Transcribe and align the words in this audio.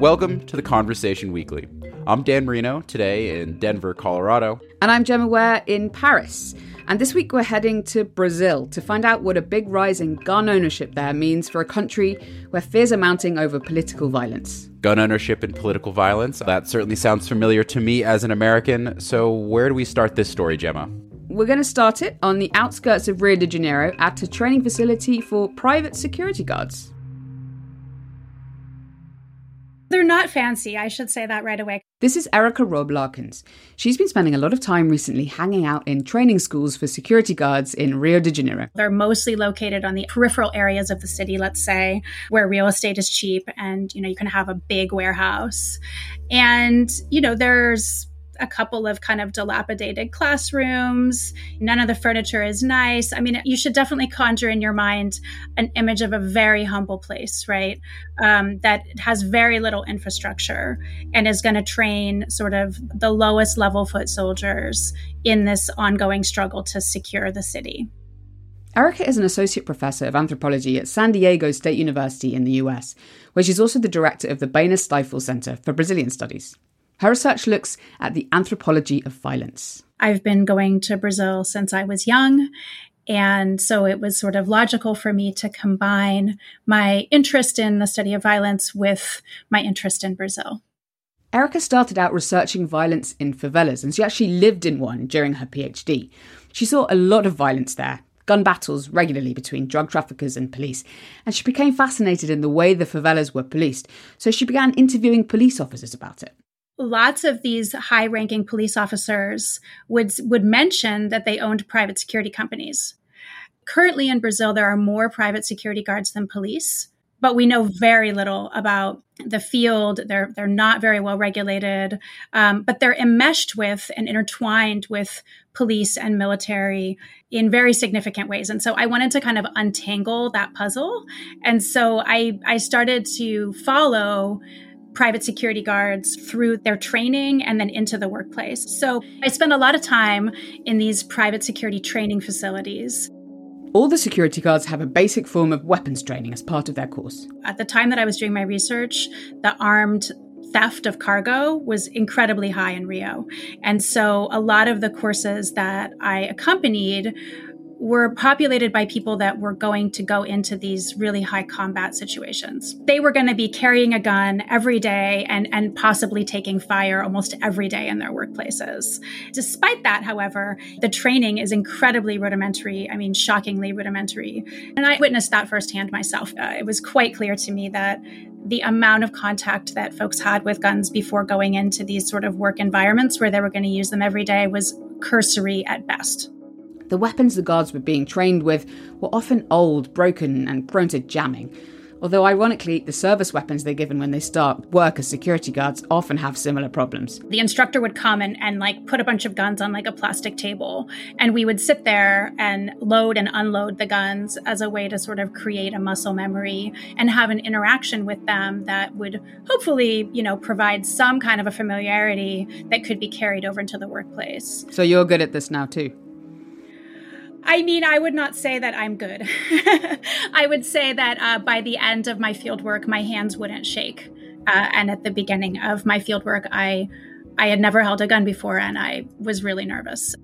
Welcome 0.00 0.46
to 0.46 0.54
the 0.54 0.62
Conversation 0.62 1.32
Weekly. 1.32 1.66
I'm 2.06 2.22
Dan 2.22 2.44
Merino, 2.44 2.82
today 2.82 3.40
in 3.40 3.58
Denver, 3.58 3.94
Colorado. 3.94 4.60
And 4.80 4.92
I'm 4.92 5.02
Gemma 5.02 5.26
Ware 5.26 5.64
in 5.66 5.90
Paris. 5.90 6.54
And 6.86 7.00
this 7.00 7.14
week 7.14 7.32
we're 7.32 7.42
heading 7.42 7.82
to 7.84 8.04
Brazil 8.04 8.68
to 8.68 8.80
find 8.80 9.04
out 9.04 9.22
what 9.22 9.36
a 9.36 9.42
big 9.42 9.68
rise 9.68 10.00
in 10.00 10.14
gun 10.14 10.48
ownership 10.48 10.94
there 10.94 11.12
means 11.12 11.48
for 11.48 11.60
a 11.60 11.64
country 11.64 12.16
where 12.50 12.62
fears 12.62 12.92
are 12.92 12.96
mounting 12.96 13.38
over 13.38 13.58
political 13.58 14.08
violence. 14.08 14.70
Gun 14.82 15.00
ownership 15.00 15.42
and 15.42 15.52
political 15.52 15.90
violence. 15.90 16.38
That 16.46 16.68
certainly 16.68 16.94
sounds 16.94 17.26
familiar 17.26 17.64
to 17.64 17.80
me 17.80 18.04
as 18.04 18.22
an 18.22 18.30
American. 18.30 19.00
So, 19.00 19.32
where 19.32 19.68
do 19.68 19.74
we 19.74 19.84
start 19.84 20.14
this 20.14 20.30
story, 20.30 20.56
Gemma? 20.56 20.88
We're 21.28 21.46
going 21.46 21.58
to 21.58 21.64
start 21.64 22.02
it 22.02 22.18
on 22.22 22.38
the 22.38 22.52
outskirts 22.54 23.08
of 23.08 23.20
Rio 23.20 23.34
de 23.34 23.48
Janeiro 23.48 23.96
at 23.98 24.22
a 24.22 24.28
training 24.28 24.62
facility 24.62 25.20
for 25.20 25.48
private 25.48 25.96
security 25.96 26.44
guards. 26.44 26.92
They're 29.90 30.04
not 30.04 30.28
fancy, 30.28 30.76
I 30.76 30.88
should 30.88 31.10
say 31.10 31.26
that 31.26 31.44
right 31.44 31.58
away. 31.58 31.82
This 32.00 32.16
is 32.16 32.28
Erika 32.32 32.64
Robb 32.64 32.90
Larkins. 32.90 33.42
She's 33.76 33.96
been 33.96 34.08
spending 34.08 34.34
a 34.34 34.38
lot 34.38 34.52
of 34.52 34.60
time 34.60 34.88
recently 34.88 35.24
hanging 35.24 35.64
out 35.64 35.86
in 35.88 36.04
training 36.04 36.40
schools 36.40 36.76
for 36.76 36.86
security 36.86 37.34
guards 37.34 37.74
in 37.74 37.98
Rio 37.98 38.20
de 38.20 38.30
Janeiro. 38.30 38.68
They're 38.74 38.90
mostly 38.90 39.34
located 39.34 39.84
on 39.84 39.94
the 39.94 40.06
peripheral 40.08 40.50
areas 40.54 40.90
of 40.90 41.00
the 41.00 41.08
city, 41.08 41.38
let's 41.38 41.64
say, 41.64 42.02
where 42.28 42.46
real 42.46 42.66
estate 42.66 42.98
is 42.98 43.08
cheap 43.08 43.48
and, 43.56 43.92
you 43.94 44.02
know, 44.02 44.08
you 44.08 44.16
can 44.16 44.26
have 44.26 44.48
a 44.48 44.54
big 44.54 44.92
warehouse. 44.92 45.78
And, 46.30 46.90
you 47.10 47.20
know, 47.20 47.34
there's 47.34 48.06
a 48.40 48.46
couple 48.46 48.86
of 48.86 49.00
kind 49.00 49.20
of 49.20 49.32
dilapidated 49.32 50.12
classrooms. 50.12 51.32
None 51.60 51.78
of 51.78 51.86
the 51.88 51.94
furniture 51.94 52.42
is 52.42 52.62
nice. 52.62 53.12
I 53.12 53.20
mean, 53.20 53.40
you 53.44 53.56
should 53.56 53.72
definitely 53.72 54.08
conjure 54.08 54.48
in 54.48 54.60
your 54.60 54.72
mind 54.72 55.20
an 55.56 55.70
image 55.74 56.02
of 56.02 56.12
a 56.12 56.18
very 56.18 56.64
humble 56.64 56.98
place, 56.98 57.46
right? 57.48 57.80
Um, 58.22 58.58
that 58.60 58.82
has 58.98 59.22
very 59.22 59.60
little 59.60 59.84
infrastructure 59.84 60.78
and 61.14 61.28
is 61.28 61.42
going 61.42 61.54
to 61.54 61.62
train 61.62 62.28
sort 62.30 62.54
of 62.54 62.76
the 62.98 63.10
lowest 63.10 63.58
level 63.58 63.86
foot 63.86 64.08
soldiers 64.08 64.92
in 65.24 65.44
this 65.44 65.70
ongoing 65.76 66.24
struggle 66.24 66.62
to 66.64 66.80
secure 66.80 67.30
the 67.30 67.42
city. 67.42 67.88
Erika 68.76 69.08
is 69.08 69.18
an 69.18 69.24
associate 69.24 69.66
professor 69.66 70.06
of 70.06 70.14
anthropology 70.14 70.78
at 70.78 70.86
San 70.88 71.10
Diego 71.10 71.50
State 71.50 71.78
University 71.78 72.34
in 72.34 72.44
the 72.44 72.52
US, 72.52 72.94
where 73.32 73.42
she's 73.42 73.58
also 73.58 73.78
the 73.78 73.88
director 73.88 74.28
of 74.28 74.38
the 74.38 74.46
Behner 74.46 74.78
Stiefel 74.78 75.20
Center 75.20 75.56
for 75.56 75.72
Brazilian 75.72 76.10
Studies. 76.10 76.56
Her 76.98 77.10
research 77.10 77.46
looks 77.46 77.76
at 78.00 78.14
the 78.14 78.28
anthropology 78.32 79.04
of 79.04 79.12
violence. 79.12 79.84
I've 80.00 80.24
been 80.24 80.44
going 80.44 80.80
to 80.82 80.96
Brazil 80.96 81.44
since 81.44 81.72
I 81.72 81.84
was 81.84 82.06
young. 82.06 82.50
And 83.06 83.60
so 83.60 83.86
it 83.86 84.00
was 84.00 84.18
sort 84.18 84.36
of 84.36 84.48
logical 84.48 84.94
for 84.94 85.12
me 85.12 85.32
to 85.34 85.48
combine 85.48 86.38
my 86.66 87.06
interest 87.10 87.58
in 87.58 87.78
the 87.78 87.86
study 87.86 88.12
of 88.12 88.22
violence 88.22 88.74
with 88.74 89.22
my 89.48 89.60
interest 89.60 90.04
in 90.04 90.14
Brazil. 90.14 90.62
Erika 91.32 91.60
started 91.60 91.98
out 91.98 92.12
researching 92.12 92.66
violence 92.66 93.14
in 93.18 93.32
favelas, 93.32 93.84
and 93.84 93.94
she 93.94 94.02
actually 94.02 94.30
lived 94.30 94.66
in 94.66 94.78
one 94.78 95.06
during 95.06 95.34
her 95.34 95.46
PhD. 95.46 96.10
She 96.52 96.64
saw 96.64 96.86
a 96.90 96.94
lot 96.94 97.26
of 97.26 97.34
violence 97.34 97.74
there, 97.76 98.00
gun 98.26 98.42
battles 98.42 98.88
regularly 98.88 99.34
between 99.34 99.68
drug 99.68 99.90
traffickers 99.90 100.36
and 100.36 100.52
police, 100.52 100.84
and 101.24 101.34
she 101.34 101.44
became 101.44 101.74
fascinated 101.74 102.28
in 102.30 102.40
the 102.40 102.48
way 102.48 102.72
the 102.74 102.86
favelas 102.86 103.34
were 103.34 103.42
policed, 103.42 103.88
so 104.16 104.30
she 104.30 104.46
began 104.46 104.72
interviewing 104.74 105.22
police 105.22 105.60
officers 105.60 105.92
about 105.92 106.22
it 106.22 106.34
lots 106.78 107.24
of 107.24 107.42
these 107.42 107.72
high 107.72 108.06
ranking 108.06 108.44
police 108.44 108.76
officers 108.76 109.60
would 109.88 110.12
would 110.20 110.44
mention 110.44 111.08
that 111.08 111.24
they 111.24 111.38
owned 111.38 111.68
private 111.68 111.98
security 111.98 112.30
companies. 112.30 112.94
Currently 113.64 114.08
in 114.08 114.20
brazil 114.20 114.54
there 114.54 114.66
are 114.66 114.76
more 114.76 115.10
private 115.10 115.44
security 115.44 115.82
guards 115.82 116.12
than 116.12 116.28
police 116.28 116.88
but 117.20 117.34
we 117.34 117.46
know 117.46 117.64
very 117.64 118.12
little 118.12 118.50
about 118.54 119.02
the 119.18 119.40
field. 119.40 120.00
They're 120.06 120.32
they're 120.36 120.46
not 120.46 120.80
very 120.80 121.00
well 121.00 121.18
regulated 121.18 121.98
um, 122.32 122.62
but 122.62 122.78
they're 122.78 122.94
enmeshed 122.94 123.56
with 123.56 123.90
and 123.96 124.08
intertwined 124.08 124.86
with 124.88 125.22
police 125.52 125.96
and 125.96 126.16
military 126.16 126.96
in 127.30 127.50
very 127.50 127.72
significant 127.72 128.28
ways. 128.28 128.48
And 128.48 128.62
so 128.62 128.74
i 128.74 128.86
wanted 128.86 129.10
to 129.12 129.20
kind 129.20 129.38
of 129.38 129.46
untangle 129.56 130.30
that 130.30 130.54
puzzle. 130.54 131.04
And 131.42 131.62
so 131.62 132.00
i 132.06 132.38
i 132.46 132.56
started 132.58 133.06
to 133.16 133.52
follow 133.52 134.40
private 134.94 135.22
security 135.22 135.62
guards 135.62 136.16
through 136.16 136.58
their 136.58 136.76
training 136.76 137.42
and 137.42 137.60
then 137.60 137.70
into 137.70 137.96
the 137.98 138.08
workplace. 138.08 138.78
So 138.78 139.02
I 139.22 139.28
spend 139.28 139.52
a 139.52 139.56
lot 139.56 139.74
of 139.74 139.82
time 139.82 140.30
in 140.64 140.78
these 140.78 141.02
private 141.02 141.44
security 141.44 141.80
training 141.80 142.20
facilities. 142.20 143.10
All 143.74 143.88
the 143.88 143.98
security 143.98 144.40
guards 144.40 144.64
have 144.66 144.80
a 144.80 144.86
basic 144.86 145.26
form 145.26 145.52
of 145.52 145.64
weapons 145.64 146.02
training 146.02 146.32
as 146.32 146.42
part 146.42 146.68
of 146.68 146.74
their 146.74 146.86
course. 146.86 147.28
At 147.44 147.58
the 147.58 147.64
time 147.64 147.90
that 147.90 147.98
I 147.98 148.04
was 148.04 148.16
doing 148.16 148.32
my 148.32 148.42
research, 148.42 149.08
the 149.42 149.54
armed 149.60 150.10
theft 150.52 150.86
of 150.86 150.98
cargo 150.98 151.56
was 151.56 151.86
incredibly 151.88 152.50
high 152.50 152.70
in 152.70 152.86
Rio. 152.86 153.26
And 153.62 153.82
so 153.82 154.28
a 154.30 154.40
lot 154.40 154.68
of 154.68 154.80
the 154.80 154.90
courses 154.90 155.52
that 155.52 155.92
I 156.00 156.20
accompanied 156.20 157.14
were 157.80 158.10
populated 158.14 158.72
by 158.72 158.84
people 158.86 159.16
that 159.16 159.38
were 159.38 159.52
going 159.52 159.90
to 159.92 160.02
go 160.02 160.24
into 160.24 160.56
these 160.56 160.96
really 160.96 161.22
high 161.22 161.44
combat 161.44 161.94
situations. 161.94 162.76
They 162.84 162.98
were 162.98 163.12
going 163.12 163.28
to 163.28 163.34
be 163.34 163.48
carrying 163.48 163.94
a 163.94 164.00
gun 164.00 164.42
every 164.50 164.80
day 164.80 165.24
and, 165.28 165.48
and 165.52 165.74
possibly 165.76 166.24
taking 166.24 166.58
fire 166.58 167.02
almost 167.02 167.34
every 167.40 167.68
day 167.68 167.86
in 167.86 167.98
their 167.98 168.10
workplaces. 168.10 169.00
Despite 169.32 169.84
that, 169.84 170.02
however, 170.02 170.58
the 170.80 170.88
training 170.88 171.38
is 171.38 171.52
incredibly 171.52 172.18
rudimentary. 172.18 172.90
I 172.90 172.96
mean, 172.96 173.14
shockingly 173.14 173.72
rudimentary. 173.72 174.44
And 174.76 174.84
I 174.84 174.96
witnessed 174.98 175.30
that 175.30 175.48
firsthand 175.48 175.92
myself. 175.92 176.32
Uh, 176.38 176.54
it 176.58 176.66
was 176.66 176.80
quite 176.80 177.14
clear 177.14 177.36
to 177.36 177.52
me 177.52 177.68
that 177.68 178.02
the 178.44 178.60
amount 178.60 179.04
of 179.04 179.12
contact 179.12 179.74
that 179.74 179.94
folks 179.94 180.20
had 180.20 180.44
with 180.44 180.60
guns 180.60 180.90
before 180.90 181.22
going 181.22 181.54
into 181.54 181.84
these 181.84 182.08
sort 182.08 182.24
of 182.24 182.36
work 182.36 182.58
environments 182.58 183.20
where 183.20 183.30
they 183.30 183.40
were 183.40 183.50
going 183.50 183.62
to 183.62 183.68
use 183.68 183.90
them 183.90 184.02
every 184.02 184.24
day 184.24 184.46
was 184.46 184.78
cursory 185.00 185.64
at 185.66 185.86
best. 185.86 186.30
The 186.88 186.98
weapons 186.98 187.34
the 187.34 187.42
guards 187.42 187.72
were 187.72 187.80
being 187.80 188.06
trained 188.06 188.42
with 188.42 188.66
were 189.00 189.10
often 189.12 189.46
old, 189.50 189.92
broken, 189.92 190.48
and 190.48 190.66
prone 190.66 190.88
to 190.88 191.00
jamming. 191.00 191.54
Although, 192.00 192.24
ironically, 192.24 192.78
the 192.78 192.92
service 192.92 193.32
weapons 193.32 193.64
they're 193.64 193.74
given 193.74 193.98
when 193.98 194.12
they 194.12 194.20
start 194.20 194.70
work 194.70 194.98
as 195.00 195.08
security 195.08 195.50
guards 195.50 195.82
often 195.90 196.16
have 196.18 196.38
similar 196.38 196.68
problems. 196.68 197.18
The 197.28 197.40
instructor 197.40 197.80
would 197.80 197.96
come 197.96 198.22
and, 198.22 198.40
and 198.40 198.60
like 198.60 198.86
put 198.86 199.00
a 199.00 199.04
bunch 199.04 199.24
of 199.24 199.34
guns 199.34 199.60
on 199.60 199.72
like 199.72 199.86
a 199.86 199.92
plastic 199.92 200.36
table, 200.36 200.88
and 201.18 201.34
we 201.34 201.44
would 201.44 201.60
sit 201.60 201.84
there 201.84 202.32
and 202.38 202.70
load 202.80 203.18
and 203.18 203.28
unload 203.32 203.78
the 203.78 203.86
guns 203.86 204.38
as 204.46 204.60
a 204.60 204.70
way 204.70 204.88
to 204.88 204.98
sort 204.98 205.18
of 205.18 205.32
create 205.32 205.74
a 205.74 205.80
muscle 205.80 206.14
memory 206.14 206.72
and 206.96 207.10
have 207.10 207.30
an 207.30 207.40
interaction 207.40 208.06
with 208.06 208.24
them 208.26 208.64
that 208.66 208.94
would 208.94 209.20
hopefully, 209.48 210.08
you 210.12 210.22
know, 210.22 210.36
provide 210.36 210.86
some 210.86 211.18
kind 211.18 211.40
of 211.40 211.48
a 211.48 211.50
familiarity 211.50 212.46
that 212.70 212.84
could 212.84 213.00
be 213.00 213.08
carried 213.08 213.44
over 213.44 213.60
into 213.60 213.76
the 213.76 213.88
workplace. 213.88 214.64
So 214.70 214.82
you're 214.82 215.04
good 215.04 215.20
at 215.20 215.32
this 215.32 215.50
now 215.50 215.66
too? 215.66 215.92
I 217.44 217.62
mean, 217.62 217.84
I 217.84 217.98
would 217.98 218.14
not 218.14 218.36
say 218.36 218.58
that 218.58 218.74
I'm 218.74 218.96
good. 218.96 219.22
I 220.34 220.46
would 220.46 220.66
say 220.66 220.92
that 220.92 221.18
uh, 221.20 221.38
by 221.38 221.60
the 221.60 221.76
end 221.78 222.06
of 222.06 222.18
my 222.18 222.32
field 222.32 222.62
work, 222.62 222.86
my 222.86 223.02
hands 223.02 223.36
wouldn't 223.36 223.66
shake. 223.66 224.10
Uh, 224.46 224.68
and 224.72 224.90
at 224.90 225.04
the 225.04 225.10
beginning 225.10 225.58
of 225.58 225.86
my 225.86 226.00
field 226.00 226.24
work, 226.24 226.46
I, 226.50 226.88
I 227.38 227.48
had 227.48 227.60
never 227.60 227.82
held 227.82 228.00
a 228.00 228.06
gun 228.06 228.24
before 228.24 228.58
and 228.58 228.78
I 228.78 229.04
was 229.18 229.44
really 229.44 229.64
nervous. 229.64 230.14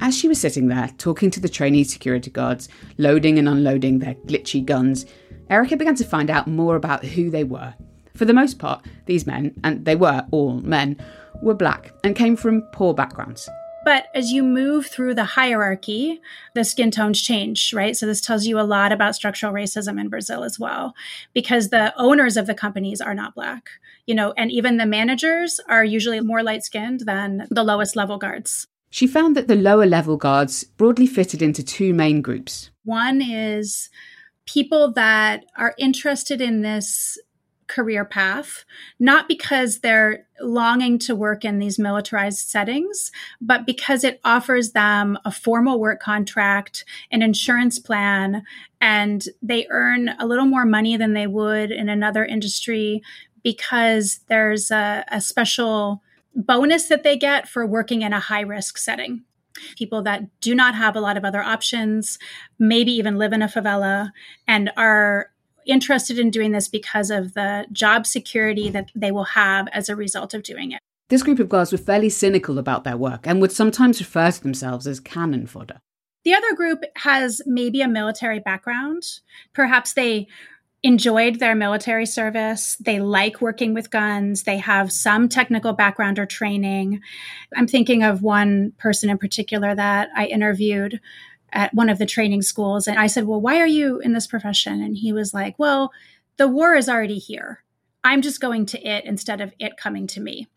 As 0.00 0.16
she 0.16 0.28
was 0.28 0.38
sitting 0.38 0.68
there, 0.68 0.90
talking 0.98 1.30
to 1.30 1.40
the 1.40 1.48
trainee 1.48 1.84
security 1.84 2.30
guards, 2.30 2.68
loading 2.98 3.38
and 3.38 3.48
unloading 3.48 4.00
their 4.00 4.14
glitchy 4.26 4.62
guns, 4.62 5.06
Erika 5.48 5.76
began 5.76 5.94
to 5.94 6.04
find 6.04 6.28
out 6.28 6.46
more 6.46 6.76
about 6.76 7.04
who 7.04 7.30
they 7.30 7.44
were. 7.44 7.74
For 8.16 8.24
the 8.24 8.32
most 8.32 8.60
part, 8.60 8.86
these 9.06 9.26
men, 9.26 9.54
and 9.64 9.84
they 9.84 9.96
were 9.96 10.24
all 10.30 10.60
men, 10.60 10.96
were 11.42 11.54
black 11.54 11.92
and 12.04 12.14
came 12.14 12.36
from 12.36 12.62
poor 12.72 12.94
backgrounds. 12.94 13.48
But 13.84 14.06
as 14.14 14.30
you 14.30 14.44
move 14.44 14.86
through 14.86 15.14
the 15.14 15.24
hierarchy, 15.24 16.20
the 16.54 16.64
skin 16.64 16.92
tones 16.92 17.20
change, 17.20 17.74
right? 17.74 17.96
So 17.96 18.06
this 18.06 18.20
tells 18.20 18.46
you 18.46 18.58
a 18.58 18.62
lot 18.62 18.92
about 18.92 19.16
structural 19.16 19.52
racism 19.52 20.00
in 20.00 20.08
Brazil 20.08 20.44
as 20.44 20.60
well, 20.60 20.94
because 21.34 21.68
the 21.68 21.92
owners 22.00 22.36
of 22.36 22.46
the 22.46 22.54
companies 22.54 23.00
are 23.00 23.14
not 23.14 23.34
black, 23.34 23.68
you 24.06 24.14
know, 24.14 24.32
and 24.36 24.50
even 24.50 24.76
the 24.76 24.86
managers 24.86 25.60
are 25.68 25.84
usually 25.84 26.20
more 26.20 26.42
light 26.42 26.62
skinned 26.62 27.00
than 27.00 27.48
the 27.50 27.64
lowest 27.64 27.96
level 27.96 28.16
guards. 28.16 28.68
She 28.90 29.08
found 29.08 29.36
that 29.36 29.48
the 29.48 29.56
lower 29.56 29.86
level 29.86 30.16
guards 30.16 30.62
broadly 30.62 31.08
fitted 31.08 31.42
into 31.42 31.64
two 31.64 31.92
main 31.92 32.22
groups. 32.22 32.70
One 32.84 33.20
is 33.20 33.90
people 34.46 34.92
that 34.92 35.44
are 35.58 35.74
interested 35.78 36.40
in 36.40 36.62
this 36.62 37.18
career 37.74 38.04
path, 38.04 38.64
not 38.98 39.26
because 39.26 39.80
they're 39.80 40.26
longing 40.40 40.98
to 40.98 41.14
work 41.14 41.44
in 41.44 41.58
these 41.58 41.78
militarized 41.78 42.48
settings, 42.48 43.10
but 43.40 43.66
because 43.66 44.04
it 44.04 44.20
offers 44.24 44.72
them 44.72 45.18
a 45.24 45.30
formal 45.30 45.80
work 45.80 46.00
contract, 46.00 46.84
an 47.10 47.22
insurance 47.22 47.78
plan, 47.78 48.44
and 48.80 49.24
they 49.42 49.66
earn 49.70 50.10
a 50.18 50.26
little 50.26 50.46
more 50.46 50.64
money 50.64 50.96
than 50.96 51.14
they 51.14 51.26
would 51.26 51.70
in 51.70 51.88
another 51.88 52.24
industry 52.24 53.02
because 53.42 54.20
there's 54.28 54.70
a, 54.70 55.04
a 55.08 55.20
special 55.20 56.02
bonus 56.34 56.86
that 56.86 57.02
they 57.02 57.16
get 57.16 57.48
for 57.48 57.66
working 57.66 58.02
in 58.02 58.12
a 58.12 58.20
high 58.20 58.40
risk 58.40 58.78
setting. 58.78 59.24
people 59.76 60.02
that 60.02 60.22
do 60.40 60.54
not 60.54 60.74
have 60.74 60.96
a 60.96 61.00
lot 61.00 61.16
of 61.16 61.24
other 61.24 61.42
options, 61.42 62.18
maybe 62.58 62.92
even 62.92 63.18
live 63.18 63.32
in 63.32 63.42
a 63.42 63.48
favela, 63.48 64.10
and 64.46 64.70
are 64.76 65.30
interested 65.66 66.18
in 66.18 66.30
doing 66.30 66.52
this 66.52 66.68
because 66.68 67.10
of 67.10 67.34
the 67.34 67.66
job 67.72 68.06
security 68.06 68.70
that 68.70 68.90
they 68.94 69.12
will 69.12 69.24
have 69.24 69.68
as 69.72 69.88
a 69.88 69.96
result 69.96 70.34
of 70.34 70.42
doing 70.42 70.72
it. 70.72 70.80
This 71.08 71.22
group 71.22 71.38
of 71.38 71.48
girls 71.48 71.70
were 71.70 71.78
fairly 71.78 72.08
cynical 72.08 72.58
about 72.58 72.84
their 72.84 72.96
work 72.96 73.26
and 73.26 73.40
would 73.40 73.52
sometimes 73.52 74.00
refer 74.00 74.30
to 74.30 74.42
themselves 74.42 74.86
as 74.86 75.00
cannon 75.00 75.46
fodder. 75.46 75.80
The 76.24 76.34
other 76.34 76.54
group 76.54 76.84
has 76.96 77.42
maybe 77.44 77.82
a 77.82 77.88
military 77.88 78.40
background. 78.40 79.02
Perhaps 79.52 79.92
they 79.92 80.26
enjoyed 80.82 81.38
their 81.38 81.54
military 81.54 82.06
service. 82.06 82.76
They 82.76 83.00
like 83.00 83.40
working 83.40 83.72
with 83.72 83.90
guns. 83.90 84.42
They 84.42 84.58
have 84.58 84.92
some 84.92 85.28
technical 85.28 85.72
background 85.72 86.18
or 86.18 86.26
training. 86.26 87.00
I'm 87.56 87.66
thinking 87.66 88.02
of 88.02 88.22
one 88.22 88.72
person 88.78 89.08
in 89.08 89.18
particular 89.18 89.74
that 89.74 90.10
I 90.14 90.26
interviewed 90.26 91.00
at 91.54 91.72
one 91.72 91.88
of 91.88 91.98
the 91.98 92.06
training 92.06 92.42
schools. 92.42 92.86
And 92.86 92.98
I 92.98 93.06
said, 93.06 93.24
Well, 93.24 93.40
why 93.40 93.58
are 93.60 93.66
you 93.66 94.00
in 94.00 94.12
this 94.12 94.26
profession? 94.26 94.82
And 94.82 94.96
he 94.96 95.12
was 95.12 95.32
like, 95.32 95.58
Well, 95.58 95.92
the 96.36 96.48
war 96.48 96.74
is 96.74 96.88
already 96.88 97.18
here. 97.18 97.62
I'm 98.02 98.20
just 98.20 98.40
going 98.40 98.66
to 98.66 98.86
it 98.86 99.04
instead 99.04 99.40
of 99.40 99.54
it 99.58 99.76
coming 99.76 100.06
to 100.08 100.20
me. 100.20 100.48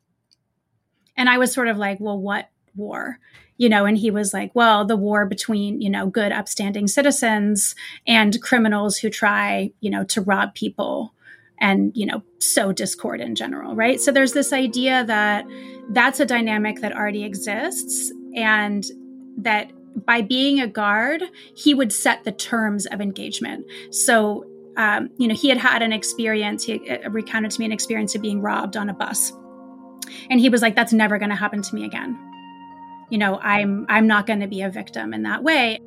And 1.15 1.29
I 1.29 1.37
was 1.37 1.53
sort 1.53 1.69
of 1.69 1.77
like, 1.77 1.99
Well, 1.99 2.19
what 2.19 2.49
war? 2.75 3.19
you 3.57 3.69
know, 3.69 3.85
and 3.85 3.97
he 3.97 4.11
was 4.11 4.33
like, 4.33 4.51
well, 4.53 4.85
the 4.85 4.95
war 4.95 5.25
between, 5.25 5.81
you 5.81 5.89
know, 5.89 6.07
good, 6.07 6.31
upstanding 6.31 6.87
citizens 6.87 7.75
and 8.05 8.41
criminals 8.41 8.97
who 8.97 9.09
try, 9.09 9.71
you 9.81 9.89
know, 9.89 10.03
to 10.05 10.21
rob 10.21 10.53
people 10.53 11.13
and, 11.59 11.91
you 11.95 12.05
know, 12.05 12.21
sow 12.39 12.71
discord 12.71 13.19
in 13.19 13.33
general, 13.33 13.75
right? 13.75 13.99
So 13.99 14.11
there's 14.11 14.33
this 14.33 14.53
idea 14.53 15.03
that 15.05 15.45
that's 15.89 16.19
a 16.19 16.25
dynamic 16.25 16.81
that 16.81 16.95
already 16.95 17.23
exists 17.23 18.13
and 18.35 18.85
that 19.37 19.71
by 20.05 20.21
being 20.21 20.59
a 20.59 20.67
guard, 20.67 21.23
he 21.55 21.73
would 21.73 21.91
set 21.91 22.23
the 22.23 22.31
terms 22.31 22.85
of 22.85 23.01
engagement. 23.01 23.65
So, 23.91 24.45
um, 24.77 25.09
you 25.17 25.27
know, 25.27 25.35
he 25.35 25.49
had 25.49 25.57
had 25.57 25.81
an 25.81 25.91
experience, 25.91 26.63
he 26.63 26.89
uh, 26.89 27.09
recounted 27.09 27.51
to 27.51 27.59
me 27.59 27.65
an 27.65 27.71
experience 27.71 28.15
of 28.15 28.21
being 28.21 28.41
robbed 28.41 28.77
on 28.77 28.89
a 28.89 28.93
bus. 28.93 29.33
And 30.29 30.39
he 30.39 30.49
was 30.49 30.61
like, 30.61 30.75
that's 30.75 30.93
never 30.93 31.17
going 31.17 31.29
to 31.29 31.35
happen 31.35 31.61
to 31.61 31.75
me 31.75 31.85
again 31.85 32.17
you 33.09 33.17
know, 33.17 33.39
I'm 33.39 33.85
I'm 33.89 34.07
not 34.07 34.27
going 34.27 34.41
to 34.41 34.47
be 34.47 34.61
a 34.61 34.69
victim 34.69 35.13
in 35.13 35.23
that 35.23 35.43
way. 35.43 35.79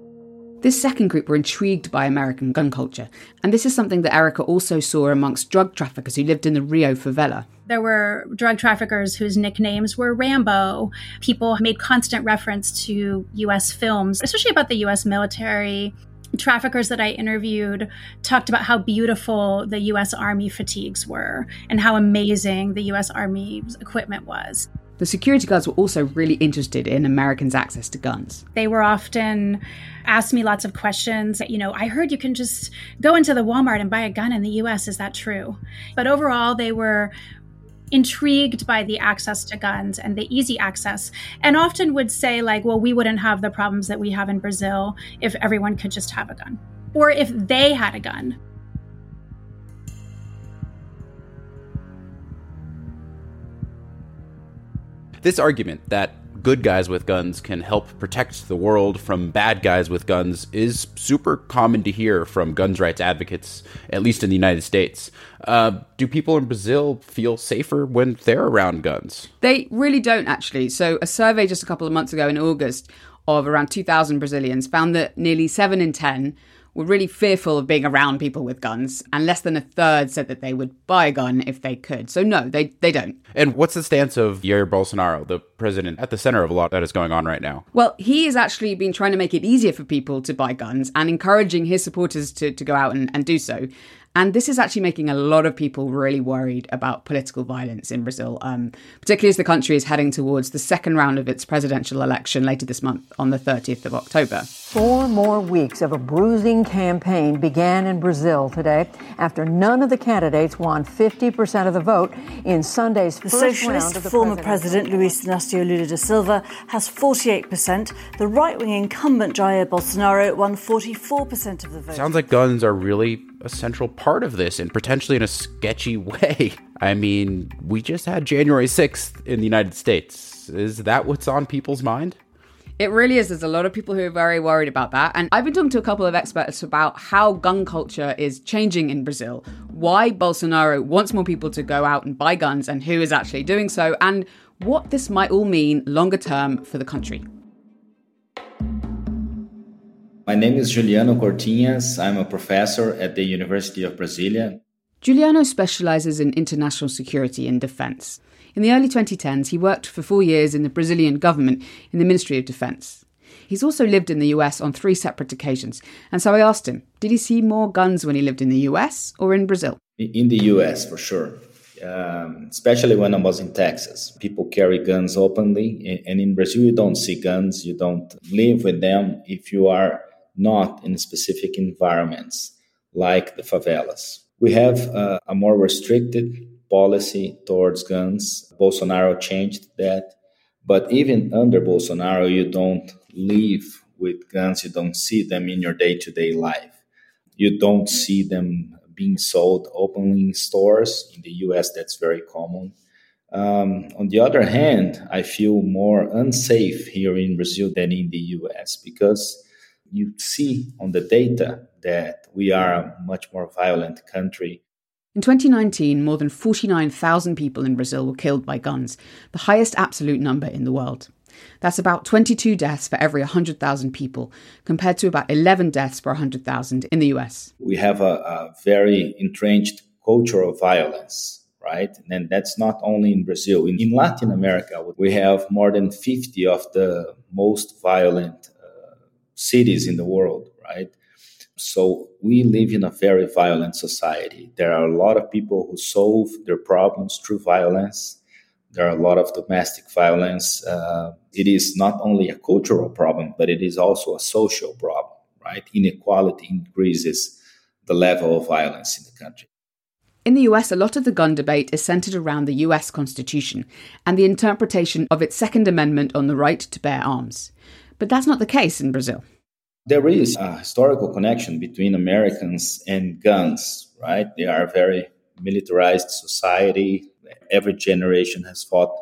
This 0.62 0.80
second 0.80 1.08
group 1.08 1.26
were 1.26 1.36
intrigued 1.36 1.90
by 1.90 2.04
American 2.04 2.52
gun 2.52 2.70
culture, 2.70 3.08
and 3.42 3.50
this 3.50 3.64
is 3.64 3.74
something 3.74 4.02
that 4.02 4.14
Erika 4.14 4.42
also 4.42 4.78
saw 4.78 5.08
amongst 5.08 5.48
drug 5.48 5.74
traffickers 5.74 6.16
who 6.16 6.24
lived 6.24 6.44
in 6.44 6.52
the 6.52 6.60
Rio 6.60 6.94
favela. 6.94 7.46
There 7.66 7.80
were 7.80 8.26
drug 8.34 8.58
traffickers 8.58 9.16
whose 9.16 9.38
nicknames 9.38 9.96
were 9.96 10.12
Rambo. 10.12 10.90
People 11.22 11.56
made 11.60 11.78
constant 11.78 12.26
reference 12.26 12.84
to 12.84 13.26
US 13.32 13.72
films, 13.72 14.20
especially 14.22 14.50
about 14.50 14.68
the 14.68 14.84
US 14.84 15.06
military. 15.06 15.94
Traffickers 16.36 16.88
that 16.88 17.00
I 17.00 17.12
interviewed 17.12 17.88
talked 18.22 18.50
about 18.50 18.62
how 18.62 18.76
beautiful 18.76 19.66
the 19.66 19.80
US 19.92 20.12
Army 20.12 20.50
fatigues 20.50 21.06
were 21.06 21.46
and 21.70 21.80
how 21.80 21.96
amazing 21.96 22.74
the 22.74 22.82
US 22.92 23.10
Army's 23.10 23.76
equipment 23.80 24.26
was. 24.26 24.68
The 25.00 25.06
security 25.06 25.46
guards 25.46 25.66
were 25.66 25.72
also 25.74 26.04
really 26.08 26.34
interested 26.34 26.86
in 26.86 27.06
Americans' 27.06 27.54
access 27.54 27.88
to 27.88 27.96
guns. 27.96 28.44
They 28.52 28.66
were 28.66 28.82
often 28.82 29.62
asked 30.04 30.34
me 30.34 30.42
lots 30.42 30.66
of 30.66 30.74
questions. 30.74 31.40
You 31.48 31.56
know, 31.56 31.72
I 31.72 31.88
heard 31.88 32.12
you 32.12 32.18
can 32.18 32.34
just 32.34 32.70
go 33.00 33.14
into 33.14 33.32
the 33.32 33.40
Walmart 33.40 33.80
and 33.80 33.88
buy 33.88 34.02
a 34.02 34.10
gun 34.10 34.30
in 34.30 34.42
the 34.42 34.50
US. 34.62 34.88
Is 34.88 34.98
that 34.98 35.14
true? 35.14 35.56
But 35.96 36.06
overall, 36.06 36.54
they 36.54 36.70
were 36.70 37.12
intrigued 37.90 38.66
by 38.66 38.82
the 38.82 38.98
access 38.98 39.42
to 39.44 39.56
guns 39.56 39.98
and 39.98 40.16
the 40.16 40.28
easy 40.28 40.58
access 40.58 41.10
and 41.40 41.56
often 41.56 41.94
would 41.94 42.12
say 42.12 42.40
like 42.40 42.64
well 42.64 42.78
we 42.78 42.92
wouldn't 42.92 43.18
have 43.18 43.42
the 43.42 43.50
problems 43.50 43.88
that 43.88 43.98
we 43.98 44.10
have 44.10 44.28
in 44.28 44.38
Brazil 44.38 44.94
if 45.20 45.34
everyone 45.36 45.76
could 45.76 45.90
just 45.90 46.12
have 46.12 46.30
a 46.30 46.34
gun 46.36 46.56
or 46.94 47.10
if 47.10 47.30
they 47.30 47.74
had 47.74 47.96
a 47.96 47.98
gun 47.98 48.38
This 55.22 55.38
argument 55.38 55.82
that 55.88 56.14
good 56.42 56.62
guys 56.62 56.88
with 56.88 57.04
guns 57.04 57.40
can 57.40 57.60
help 57.60 57.98
protect 57.98 58.48
the 58.48 58.56
world 58.56 58.98
from 58.98 59.30
bad 59.30 59.62
guys 59.62 59.90
with 59.90 60.06
guns 60.06 60.46
is 60.52 60.86
super 60.96 61.36
common 61.36 61.82
to 61.82 61.90
hear 61.90 62.24
from 62.24 62.54
guns 62.54 62.80
rights 62.80 63.00
advocates, 63.00 63.62
at 63.90 64.02
least 64.02 64.22
in 64.22 64.30
the 64.30 64.36
United 64.36 64.62
States. 64.62 65.10
Uh, 65.46 65.80
do 65.98 66.06
people 66.06 66.38
in 66.38 66.46
Brazil 66.46 67.00
feel 67.02 67.36
safer 67.36 67.84
when 67.84 68.18
they're 68.24 68.46
around 68.46 68.82
guns? 68.82 69.28
They 69.40 69.68
really 69.70 70.00
don't, 70.00 70.26
actually. 70.26 70.70
So, 70.70 70.98
a 71.02 71.06
survey 71.06 71.46
just 71.46 71.62
a 71.62 71.66
couple 71.66 71.86
of 71.86 71.92
months 71.92 72.12
ago 72.14 72.28
in 72.28 72.38
August 72.38 72.90
of 73.28 73.46
around 73.46 73.70
2,000 73.70 74.18
Brazilians 74.18 74.66
found 74.66 74.94
that 74.94 75.16
nearly 75.18 75.48
7 75.48 75.80
in 75.80 75.92
10 75.92 76.36
were 76.74 76.84
really 76.84 77.06
fearful 77.06 77.58
of 77.58 77.66
being 77.66 77.84
around 77.84 78.18
people 78.18 78.44
with 78.44 78.60
guns, 78.60 79.02
and 79.12 79.26
less 79.26 79.40
than 79.40 79.56
a 79.56 79.60
third 79.60 80.10
said 80.10 80.28
that 80.28 80.40
they 80.40 80.54
would 80.54 80.74
buy 80.86 81.06
a 81.06 81.12
gun 81.12 81.42
if 81.46 81.62
they 81.62 81.76
could. 81.76 82.10
So, 82.10 82.22
no, 82.22 82.48
they, 82.48 82.66
they 82.80 82.92
don't. 82.92 83.16
And 83.34 83.54
what's 83.54 83.74
the 83.74 83.82
stance 83.82 84.16
of 84.16 84.42
Jair 84.42 84.68
Bolsonaro, 84.68 85.26
the 85.26 85.40
president 85.40 85.98
at 85.98 86.10
the 86.10 86.18
center 86.18 86.42
of 86.42 86.50
a 86.50 86.54
lot 86.54 86.70
that 86.70 86.82
is 86.82 86.92
going 86.92 87.12
on 87.12 87.24
right 87.24 87.42
now? 87.42 87.64
Well, 87.72 87.94
he 87.98 88.24
has 88.26 88.36
actually 88.36 88.74
been 88.74 88.92
trying 88.92 89.12
to 89.12 89.18
make 89.18 89.34
it 89.34 89.44
easier 89.44 89.72
for 89.72 89.84
people 89.84 90.22
to 90.22 90.34
buy 90.34 90.52
guns 90.52 90.90
and 90.94 91.08
encouraging 91.08 91.66
his 91.66 91.82
supporters 91.82 92.32
to, 92.32 92.52
to 92.52 92.64
go 92.64 92.74
out 92.74 92.94
and, 92.94 93.10
and 93.14 93.24
do 93.24 93.38
so. 93.38 93.66
And 94.16 94.34
this 94.34 94.48
is 94.48 94.58
actually 94.58 94.82
making 94.82 95.08
a 95.08 95.14
lot 95.14 95.46
of 95.46 95.54
people 95.54 95.90
really 95.90 96.20
worried 96.20 96.66
about 96.72 97.04
political 97.04 97.44
violence 97.44 97.92
in 97.92 98.02
Brazil, 98.02 98.38
um, 98.42 98.72
particularly 99.00 99.30
as 99.30 99.36
the 99.36 99.44
country 99.44 99.76
is 99.76 99.84
heading 99.84 100.10
towards 100.10 100.50
the 100.50 100.58
second 100.58 100.96
round 100.96 101.18
of 101.18 101.28
its 101.28 101.44
presidential 101.44 102.02
election 102.02 102.42
later 102.42 102.66
this 102.66 102.82
month 102.82 103.12
on 103.20 103.30
the 103.30 103.38
30th 103.38 103.84
of 103.84 103.94
October. 103.94 104.42
Four 104.70 105.08
more 105.08 105.40
weeks 105.40 105.82
of 105.82 105.90
a 105.90 105.98
bruising 105.98 106.62
campaign 106.64 107.40
began 107.40 107.88
in 107.88 107.98
Brazil 107.98 108.48
today 108.48 108.88
after 109.18 109.44
none 109.44 109.82
of 109.82 109.90
the 109.90 109.98
candidates 109.98 110.60
won 110.60 110.84
50% 110.84 111.66
of 111.66 111.74
the 111.74 111.80
vote 111.80 112.14
in 112.44 112.62
Sunday's 112.62 113.18
the 113.18 113.30
first 113.30 113.58
socialist 113.58 113.84
round 113.86 113.96
of 113.96 114.04
the 114.04 114.10
former 114.10 114.40
president 114.40 114.88
Luiz 114.88 115.24
Inácio 115.24 115.66
Lula 115.66 115.86
da 115.86 115.96
Silva 115.96 116.44
has 116.68 116.88
48%. 116.88 117.92
The 118.16 118.28
right-wing 118.28 118.70
incumbent 118.70 119.34
Jair 119.34 119.66
Bolsonaro 119.66 120.36
won 120.36 120.54
44% 120.54 121.64
of 121.64 121.72
the 121.72 121.80
vote. 121.80 121.96
Sounds 121.96 122.14
like 122.14 122.28
guns 122.28 122.62
are 122.62 122.72
really 122.72 123.24
a 123.40 123.48
central 123.48 123.88
part 123.88 124.22
of 124.22 124.36
this 124.36 124.60
and 124.60 124.72
potentially 124.72 125.16
in 125.16 125.22
a 125.24 125.26
sketchy 125.26 125.96
way. 125.96 126.52
I 126.80 126.94
mean, 126.94 127.50
we 127.60 127.82
just 127.82 128.06
had 128.06 128.24
January 128.24 128.66
6th 128.66 129.26
in 129.26 129.40
the 129.40 129.46
United 129.46 129.74
States. 129.74 130.48
Is 130.48 130.84
that 130.84 131.06
what's 131.06 131.26
on 131.26 131.46
people's 131.46 131.82
mind? 131.82 132.14
It 132.80 132.90
really 132.90 133.18
is. 133.18 133.28
There's 133.28 133.42
a 133.42 133.48
lot 133.48 133.66
of 133.66 133.74
people 133.74 133.94
who 133.94 134.00
are 134.00 134.08
very 134.10 134.40
worried 134.40 134.66
about 134.66 134.90
that. 134.92 135.12
And 135.14 135.28
I've 135.32 135.44
been 135.44 135.52
talking 135.52 135.68
to 135.68 135.78
a 135.78 135.82
couple 135.82 136.06
of 136.06 136.14
experts 136.14 136.62
about 136.62 136.98
how 136.98 137.34
gun 137.34 137.66
culture 137.66 138.14
is 138.16 138.40
changing 138.40 138.88
in 138.88 139.04
Brazil, 139.04 139.44
why 139.68 140.10
Bolsonaro 140.10 140.82
wants 140.82 141.12
more 141.12 141.22
people 141.22 141.50
to 141.50 141.62
go 141.62 141.84
out 141.84 142.06
and 142.06 142.16
buy 142.16 142.36
guns, 142.36 142.70
and 142.70 142.82
who 142.82 143.02
is 143.02 143.12
actually 143.12 143.42
doing 143.42 143.68
so, 143.68 143.98
and 144.00 144.24
what 144.60 144.88
this 144.88 145.10
might 145.10 145.30
all 145.30 145.44
mean 145.44 145.82
longer 145.84 146.16
term 146.16 146.64
for 146.64 146.78
the 146.78 146.86
country. 146.86 147.22
My 150.26 150.34
name 150.34 150.56
is 150.56 150.70
Juliano 150.70 151.14
Cortinhas. 151.16 152.02
I'm 152.02 152.16
a 152.16 152.24
professor 152.24 152.94
at 152.94 153.14
the 153.14 153.24
University 153.24 153.82
of 153.82 153.96
Brasilia. 153.96 154.58
Juliano 155.02 155.42
specializes 155.42 156.18
in 156.18 156.32
international 156.32 156.88
security 156.88 157.46
and 157.46 157.60
defense. 157.60 158.20
In 158.54 158.62
the 158.62 158.72
early 158.72 158.88
2010s, 158.88 159.48
he 159.48 159.58
worked 159.58 159.86
for 159.86 160.02
four 160.02 160.22
years 160.22 160.54
in 160.54 160.62
the 160.62 160.68
Brazilian 160.68 161.18
government 161.18 161.62
in 161.92 161.98
the 161.98 162.04
Ministry 162.04 162.38
of 162.38 162.44
Defense. 162.44 163.04
He's 163.46 163.62
also 163.62 163.86
lived 163.86 164.10
in 164.10 164.18
the 164.18 164.28
US 164.28 164.60
on 164.60 164.72
three 164.72 164.94
separate 164.94 165.32
occasions, 165.32 165.82
and 166.12 166.22
so 166.22 166.34
I 166.34 166.40
asked 166.40 166.68
him, 166.68 166.82
did 167.00 167.10
he 167.10 167.16
see 167.16 167.42
more 167.42 167.70
guns 167.70 168.04
when 168.04 168.16
he 168.16 168.22
lived 168.22 168.42
in 168.42 168.48
the 168.48 168.68
US 168.70 169.12
or 169.18 169.34
in 169.34 169.46
Brazil? 169.46 169.78
In 169.98 170.28
the 170.28 170.44
US, 170.54 170.88
for 170.88 170.96
sure. 170.96 171.34
Um, 171.82 172.48
especially 172.50 172.94
when 172.94 173.14
I 173.14 173.18
was 173.18 173.40
in 173.40 173.54
Texas. 173.54 174.16
People 174.20 174.44
carry 174.46 174.84
guns 174.84 175.16
openly, 175.16 176.02
and 176.06 176.20
in 176.20 176.34
Brazil, 176.34 176.62
you 176.62 176.72
don't 176.72 176.96
see 176.96 177.18
guns, 177.20 177.64
you 177.64 177.76
don't 177.76 178.14
live 178.30 178.64
with 178.64 178.80
them 178.80 179.22
if 179.26 179.50
you 179.50 179.68
are 179.68 180.02
not 180.36 180.84
in 180.84 180.98
specific 180.98 181.56
environments 181.56 182.52
like 182.92 183.36
the 183.36 183.42
favelas. 183.42 184.18
We 184.40 184.52
have 184.52 184.78
uh, 184.94 185.20
a 185.26 185.34
more 185.34 185.56
restricted 185.56 186.49
policy 186.70 187.38
towards 187.46 187.82
guns. 187.82 188.52
Bolsonaro 188.58 189.20
changed 189.20 189.66
that. 189.76 190.14
But 190.64 190.90
even 190.92 191.34
under 191.34 191.60
Bolsonaro, 191.60 192.30
you 192.30 192.50
don't 192.50 192.92
live 193.12 193.64
with 193.98 194.30
guns, 194.32 194.64
you 194.64 194.70
don't 194.70 194.96
see 194.96 195.26
them 195.26 195.48
in 195.48 195.60
your 195.60 195.74
day 195.74 195.98
to 195.98 196.10
day 196.10 196.32
life. 196.32 196.82
You 197.36 197.58
don't 197.58 197.88
see 197.88 198.22
them 198.22 198.76
being 198.94 199.18
sold 199.18 199.68
openly 199.74 200.24
in 200.24 200.34
stores. 200.34 201.10
In 201.14 201.22
the 201.22 201.32
US, 201.46 201.72
that's 201.72 201.96
very 201.96 202.20
common. 202.20 202.72
Um, 203.32 203.88
on 203.98 204.08
the 204.08 204.20
other 204.20 204.42
hand, 204.42 205.06
I 205.10 205.22
feel 205.22 205.62
more 205.62 206.02
unsafe 206.02 206.86
here 206.88 207.16
in 207.16 207.36
Brazil 207.36 207.70
than 207.74 207.92
in 207.92 208.10
the 208.10 208.18
US 208.38 208.76
because 208.76 209.42
you 209.90 210.12
see 210.18 210.72
on 210.80 210.92
the 210.92 211.00
data 211.00 211.66
that 211.82 212.26
we 212.34 212.52
are 212.52 212.72
a 212.74 212.96
much 213.04 213.32
more 213.32 213.50
violent 213.54 214.00
country. 214.06 214.62
In 215.16 215.22
2019, 215.22 216.04
more 216.04 216.16
than 216.16 216.28
49,000 216.28 217.34
people 217.34 217.64
in 217.64 217.74
Brazil 217.74 218.06
were 218.06 218.14
killed 218.14 218.46
by 218.46 218.58
guns, 218.58 218.96
the 219.32 219.38
highest 219.38 219.74
absolute 219.76 220.20
number 220.20 220.46
in 220.46 220.62
the 220.62 220.70
world. 220.70 221.08
That's 221.58 221.80
about 221.80 222.04
22 222.04 222.54
deaths 222.54 222.86
for 222.86 222.94
every 222.96 223.20
100,000 223.20 223.90
people, 223.90 224.30
compared 224.64 224.98
to 224.98 225.08
about 225.08 225.28
11 225.28 225.70
deaths 225.70 226.00
per 226.00 226.10
100,000 226.10 226.86
in 226.92 227.00
the 227.00 227.08
US. 227.08 227.52
We 227.58 227.74
have 227.74 228.00
a, 228.00 228.18
a 228.18 228.54
very 228.62 229.16
entrenched 229.18 229.82
culture 230.04 230.42
of 230.42 230.60
violence, 230.60 231.44
right? 231.60 231.96
And 232.08 232.30
that's 232.30 232.56
not 232.56 232.78
only 232.84 233.12
in 233.12 233.24
Brazil. 233.24 233.66
In, 233.66 233.80
in, 233.80 233.90
Latin 233.90 234.30
America, 234.30 234.84
we 234.96 235.10
have 235.10 235.44
more 235.50 235.72
than 235.72 235.90
50 235.90 236.46
of 236.46 236.70
the 236.72 237.16
most 237.32 237.82
violent 237.82 238.50
uh, 238.62 238.94
cities 239.34 239.88
in 239.88 239.96
the 239.96 240.04
world, 240.04 240.50
right? 240.62 240.94
So 241.56 242.09
we 242.22 242.42
live 242.44 242.72
in 242.72 242.84
a 242.84 242.90
very 242.90 243.26
violent 243.26 243.76
society. 243.76 244.52
There 244.56 244.72
are 244.72 244.86
a 244.86 244.96
lot 244.96 245.16
of 245.16 245.30
people 245.30 245.66
who 245.70 245.76
solve 245.76 246.28
their 246.44 246.56
problems 246.56 247.18
through 247.18 247.40
violence. 247.40 248.20
There 248.72 248.86
are 248.86 248.96
a 248.96 249.02
lot 249.02 249.18
of 249.18 249.32
domestic 249.32 249.90
violence. 249.90 250.64
Uh, 250.66 251.12
it 251.32 251.46
is 251.46 251.76
not 251.76 251.98
only 252.02 252.28
a 252.28 252.36
cultural 252.36 252.88
problem, 252.88 253.34
but 253.38 253.48
it 253.48 253.62
is 253.62 253.78
also 253.78 254.14
a 254.14 254.20
social 254.20 254.74
problem, 254.74 255.14
right? 255.44 255.64
Inequality 255.72 256.46
increases 256.50 257.40
the 257.86 257.94
level 257.94 258.36
of 258.36 258.46
violence 258.46 258.98
in 258.98 259.04
the 259.04 259.24
country. 259.24 259.48
In 260.24 260.34
the 260.34 260.42
US, 260.42 260.70
a 260.70 260.76
lot 260.76 260.96
of 260.96 261.04
the 261.04 261.12
gun 261.12 261.34
debate 261.34 261.70
is 261.72 261.82
centered 261.82 262.14
around 262.14 262.44
the 262.44 262.54
US 262.66 262.90
Constitution 262.90 263.64
and 264.06 264.18
the 264.18 264.26
interpretation 264.26 265.08
of 265.10 265.22
its 265.22 265.34
Second 265.34 265.66
Amendment 265.66 266.14
on 266.14 266.26
the 266.26 266.36
right 266.36 266.60
to 266.60 266.80
bear 266.80 267.02
arms. 267.02 267.52
But 267.98 268.08
that's 268.08 268.26
not 268.26 268.38
the 268.38 268.46
case 268.46 268.80
in 268.80 268.92
Brazil 268.92 269.24
there 269.90 270.06
is 270.06 270.36
a 270.36 270.58
historical 270.58 271.12
connection 271.12 271.58
between 271.58 271.96
Americans 271.96 272.80
and 272.86 273.20
guns, 273.20 273.92
right? 274.00 274.28
They 274.36 274.44
are 274.44 274.62
a 274.62 274.70
very 274.70 275.08
militarized 275.42 276.10
society. 276.10 277.10
Every 277.50 277.74
generation 277.74 278.44
has 278.44 278.62
fought 278.62 278.94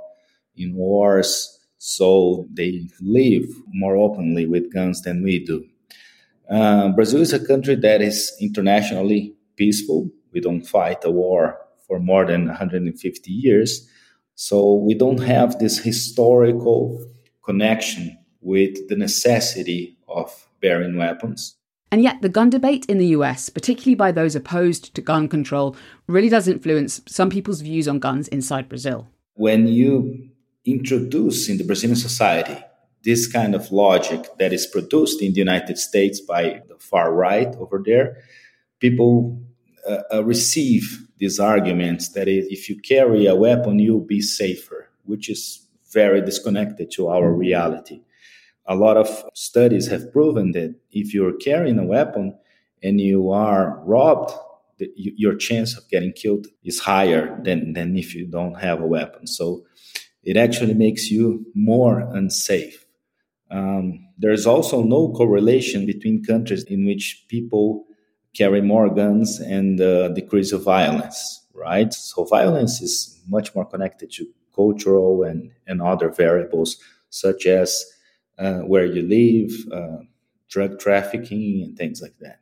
in 0.57 0.75
wars, 0.75 1.61
so 1.77 2.49
they 2.55 2.89
live 3.03 3.45
more 3.69 3.97
openly 3.97 4.47
with 4.47 4.73
guns 4.73 5.03
than 5.03 5.23
we 5.23 5.45
do. 5.45 5.63
Uh, 6.51 6.89
Brazil 6.89 7.21
is 7.21 7.35
a 7.35 7.47
country 7.47 7.75
that 7.75 8.01
is 8.01 8.35
internationally 8.41 9.35
peaceful. 9.57 10.11
We 10.33 10.41
don't 10.41 10.67
fight 10.67 11.05
a 11.05 11.11
war 11.11 11.59
for 11.87 12.01
more 12.01 12.25
than 12.25 12.47
150 12.47 13.31
years. 13.31 13.87
So 14.37 14.75
we 14.77 14.95
don't 14.95 15.21
have 15.21 15.59
this 15.59 15.79
historical 15.79 16.99
connection 17.45 18.17
with 18.41 18.89
the 18.89 18.97
necessity 18.97 19.98
of 20.09 20.49
bearing 20.61 20.97
weapons. 20.97 21.57
And 21.91 22.03
yet, 22.03 22.21
the 22.21 22.29
gun 22.29 22.51
debate 22.51 22.85
in 22.87 22.99
the 22.99 23.07
US, 23.19 23.49
particularly 23.49 23.95
by 23.95 24.13
those 24.13 24.37
opposed 24.37 24.95
to 24.95 25.01
gun 25.01 25.29
control, 25.29 25.75
really 26.07 26.29
does 26.29 26.47
influence 26.47 27.01
some 27.07 27.31
people's 27.31 27.63
views 27.63 27.89
on 27.89 27.99
guns 27.99 28.29
inside 28.29 28.69
Brazil. 28.69 29.09
When 29.35 29.67
you 29.67 30.29
introduce 30.65 31.49
in 31.49 31.57
the 31.57 31.65
Brazilian 31.65 31.97
society 31.97 32.63
this 33.05 33.27
kind 33.27 33.55
of 33.55 33.73
logic 33.73 34.27
that 34.39 34.53
is 34.53 34.67
produced 34.67 35.23
in 35.23 35.33
the 35.33 35.39
United 35.39 35.79
States 35.79 36.21
by 36.21 36.63
the 36.69 36.77
far 36.79 37.15
right 37.15 37.55
over 37.57 37.83
there, 37.83 38.19
people 38.81 39.41
uh, 39.89 40.03
uh, 40.13 40.25
receive 40.25 41.07
these 41.17 41.41
arguments 41.41 42.11
that 42.11 42.29
if 42.29 42.69
you 42.69 42.79
carry 42.81 43.27
a 43.27 43.35
weapon, 43.35 43.79
you'll 43.79 44.01
be 44.01 44.21
safer, 44.21 44.91
which 45.05 45.31
is 45.31 45.67
very 45.91 46.21
disconnected 46.21 46.91
to 46.91 47.09
our 47.09 47.33
reality 47.33 48.03
a 48.69 48.77
lot 48.77 48.97
of 48.97 49.09
studies 49.35 49.89
have 49.89 50.13
proven 50.13 50.53
that 50.53 50.75
if 50.93 51.15
you're 51.15 51.37
carrying 51.37 51.79
a 51.79 51.87
weapon 51.87 52.39
and 52.83 53.01
you 53.01 53.31
are 53.31 53.83
robbed, 53.85 54.31
the, 54.79 54.91
your 54.95 55.35
chance 55.35 55.77
of 55.77 55.89
getting 55.89 56.13
killed 56.13 56.47
is 56.63 56.79
higher 56.79 57.41
than, 57.43 57.73
than 57.73 57.97
if 57.97 58.15
you 58.15 58.27
don't 58.27 58.61
have 58.61 58.81
a 58.81 58.87
weapon. 58.87 59.27
So 59.27 59.65
it 60.23 60.37
actually 60.37 60.75
makes 60.75 61.11
you 61.11 61.47
more 61.55 62.01
unsafe. 62.01 62.85
Um, 63.51 64.07
there's 64.19 64.47
also 64.47 64.83
no 64.83 65.13
correlation 65.13 65.87
between 65.87 66.23
countries 66.23 66.65
in 66.65 66.85
which 66.85 67.25
people 67.29 67.87
carry 68.37 68.61
more 68.61 68.95
guns 68.95 69.41
and 69.41 69.79
the 69.79 70.13
decrease 70.15 70.53
of 70.53 70.63
violence, 70.63 71.47
right? 71.55 71.93
So 71.95 72.25
violence 72.25 72.83
is 72.83 73.19
much 73.27 73.55
more 73.55 73.65
connected 73.65 74.13
to 74.13 74.27
cultural 74.55 75.23
and, 75.23 75.51
and 75.67 75.81
other 75.81 76.11
variables 76.11 76.77
such 77.09 77.47
as 77.47 77.85
uh, 78.39 78.61
where 78.61 78.87
you 78.87 79.03
live, 79.03 79.53
uh, 79.73 80.05
drug 80.49 80.79
trafficking, 80.79 81.63
and 81.63 81.77
things 81.77 82.01
like 82.01 82.17
that. 82.21 82.41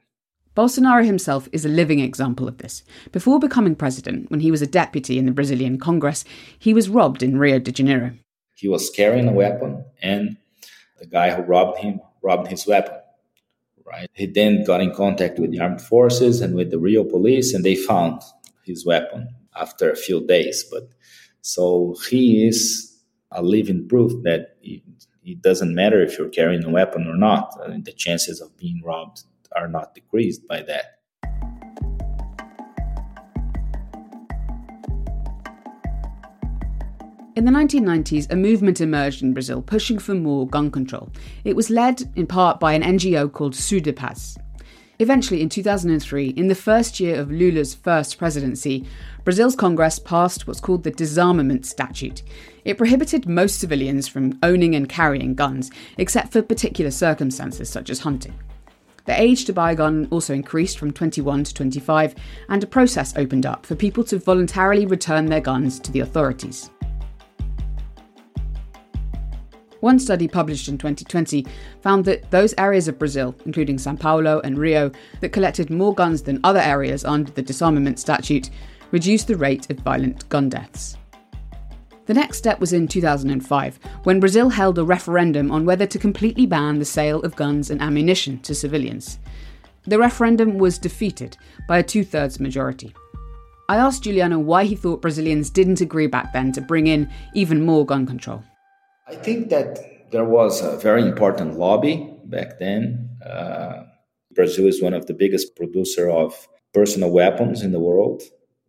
Bolsonaro 0.57 1.05
himself 1.05 1.49
is 1.53 1.67
a 1.67 1.69
living 1.69 2.01
example 2.01 2.49
of 2.49 2.59
this. 2.59 2.83
Before 3.13 3.39
becoming 3.39 3.75
president, 3.75 4.31
when 4.31 4.41
he 4.41 4.51
was 4.51 4.63
a 4.63 4.67
deputy 4.67 5.19
in 5.19 5.27
the 5.27 5.33
Brazilian 5.33 5.79
Congress, 5.79 6.25
he 6.59 6.73
was 6.73 6.89
robbed 6.89 7.23
in 7.23 7.39
Rio 7.39 7.59
de 7.59 7.73
Janeiro. 7.73 8.13
He 8.55 8.69
was 8.69 8.89
carrying 8.89 9.29
a 9.29 9.33
weapon, 9.33 9.85
and 10.01 10.39
the 10.99 11.07
guy 11.07 11.31
who 11.31 11.43
robbed 11.43 11.79
him 11.79 12.01
robbed 12.23 12.49
his 12.49 12.67
weapon. 12.67 12.95
Right. 13.85 14.11
He 14.15 14.27
then 14.27 14.65
got 14.65 14.81
in 14.81 14.95
contact 14.95 15.39
with 15.39 15.53
the 15.53 15.61
armed 15.61 15.83
forces 15.83 16.41
and 16.41 16.55
with 16.55 16.71
the 16.71 16.79
Rio 16.79 17.05
police, 17.05 17.53
and 17.53 17.63
they 17.63 17.77
found 17.77 18.23
his 18.65 18.85
weapon 18.87 19.29
after 19.55 19.91
a 19.91 19.97
few 19.97 20.27
days. 20.27 20.65
But 20.73 20.89
so 21.43 21.97
he 22.09 22.49
is 22.49 22.99
a 23.31 23.43
living 23.43 23.87
proof 23.87 24.11
that 24.25 24.57
it 25.27 25.43
doesn't 25.43 25.75
matter 25.75 26.01
if 26.01 26.17
you're 26.17 26.29
carrying 26.29 26.65
a 26.65 26.71
weapon 26.71 27.07
or 27.09 27.17
not. 27.17 27.53
I 27.63 27.69
mean, 27.69 27.83
the 27.83 27.93
chances 27.93 28.41
of 28.41 28.57
being 28.57 28.81
robbed 28.85 29.25
are 29.57 29.67
not 29.67 29.93
decreased 29.93 30.47
by 30.47 30.63
that. 30.63 30.93
In 37.35 37.45
the 37.45 37.51
1990s, 37.51 38.31
a 38.31 38.37
movement 38.37 38.81
emerged 38.81 39.23
in 39.23 39.35
Brazil 39.35 39.61
pushing 39.61 39.99
for 39.99 40.15
more 40.15 40.47
gun 40.47 40.71
control. 40.71 41.11
It 41.45 41.55
was 41.55 41.69
led 41.69 42.03
in 42.15 42.27
part 42.27 42.61
by 42.61 42.73
an 42.73 42.83
NGO 42.83 43.31
called 43.31 43.55
Sou 43.55 43.81
da 43.81 43.93
Paz. 43.93 44.39
Eventually, 44.99 45.43
in 45.43 45.51
2003, 45.51 46.29
in 46.29 46.49
the 46.49 46.55
first 46.55 47.01
year 47.01 47.21
of 47.21 47.31
Lula's 47.31 47.75
first 47.75 48.17
presidency, 48.17 48.87
Brazil's 49.25 49.55
Congress 49.55 49.99
passed 49.99 50.47
what's 50.47 50.61
called 50.61 50.85
the 50.85 50.91
Disarmament 50.91 51.67
Statute. 51.67 52.23
It 52.65 52.79
prohibited 52.79 53.29
most 53.29 53.61
civilians 53.61 54.09
from 54.09 54.39
owning 54.43 54.75
and 54.75 54.89
carrying 54.89 55.35
guns, 55.35 55.71
except 55.99 56.33
for 56.33 56.41
particular 56.41 56.91
circumstances 56.91 57.69
such 57.69 57.91
as 57.91 58.01
hunting. 58.01 58.39
The 59.05 59.21
age 59.21 59.45
to 59.45 59.53
buy 59.53 59.73
a 59.73 59.77
gun 59.77 60.09
also 60.11 60.33
increased 60.33 60.79
from 60.79 60.93
21 60.93 61.45
to 61.45 61.55
25, 61.55 62.15
and 62.49 62.65
a 62.65 62.67
process 62.67 63.17
opened 63.17 63.45
up 63.45 63.67
for 63.67 63.75
people 63.75 64.03
to 64.05 64.19
voluntarily 64.19 64.87
return 64.87 65.27
their 65.27 65.41
guns 65.43 65.79
to 65.81 65.93
the 65.93 66.01
authorities. 66.01 66.71
One 69.81 69.99
study 69.99 70.27
published 70.27 70.69
in 70.69 70.79
2020 70.79 71.47
found 71.83 72.05
that 72.07 72.31
those 72.31 72.55
areas 72.59 72.89
of 72.89 72.99
Brazil, 72.99 73.35
including 73.45 73.79
Sao 73.79 73.97
Paulo 73.97 74.41
and 74.41 74.59
Rio, 74.59 74.91
that 75.21 75.33
collected 75.33 75.71
more 75.71 75.95
guns 75.95 76.23
than 76.23 76.41
other 76.45 76.61
areas 76.61 77.05
under 77.05 77.31
the 77.31 77.43
disarmament 77.43 77.99
statute 77.99 78.51
reduced 78.91 79.27
the 79.27 79.37
rate 79.37 79.71
of 79.71 79.79
violent 79.81 80.29
gun 80.29 80.49
deaths. 80.49 80.97
The 82.07 82.15
next 82.15 82.39
step 82.39 82.61
was 82.61 82.73
in 82.73 82.87
2005, 82.87 83.81
when 84.05 84.21
Brazil 84.21 84.49
held 84.49 84.79
a 84.79 84.85
referendum 84.85 85.51
on 85.51 85.65
whether 85.65 85.87
to 85.87 85.99
completely 85.99 86.47
ban 86.47 86.79
the 86.79 86.85
sale 86.85 87.21
of 87.23 87.35
guns 87.35 87.71
and 87.71 87.83
ammunition 87.83 88.39
to 88.43 88.55
civilians. 88.55 89.19
The 89.89 89.99
referendum 89.99 90.57
was 90.59 90.79
defeated 90.79 91.37
by 91.69 91.79
a 91.79 91.83
two 91.83 92.05
thirds 92.05 92.39
majority. 92.39 92.95
I 93.69 93.77
asked 93.77 94.05
Juliano 94.05 94.39
why 94.39 94.65
he 94.65 94.77
thought 94.77 95.03
Brazilians 95.03 95.51
didn't 95.51 95.81
agree 95.81 96.07
back 96.07 96.33
then 96.33 96.53
to 96.53 96.61
bring 96.61 96.87
in 96.87 97.11
even 97.35 97.67
more 97.67 97.85
gun 97.85 98.07
control. 98.07 98.45
I 99.09 99.15
think 99.15 99.51
that 99.51 100.11
there 100.11 100.25
was 100.25 100.63
a 100.63 100.77
very 100.79 101.03
important 101.03 101.59
lobby 101.59 102.13
back 102.25 102.59
then. 102.59 103.11
Uh, 103.25 103.85
Brazil 104.33 104.67
is 104.67 104.83
one 104.83 104.95
of 104.95 105.07
the 105.07 105.15
biggest 105.15 105.55
producer 105.55 106.11
of 106.11 106.49
personal 106.75 107.11
weapons 107.11 107.63
in 107.63 107.71
the 107.71 107.79
world. 107.79 108.23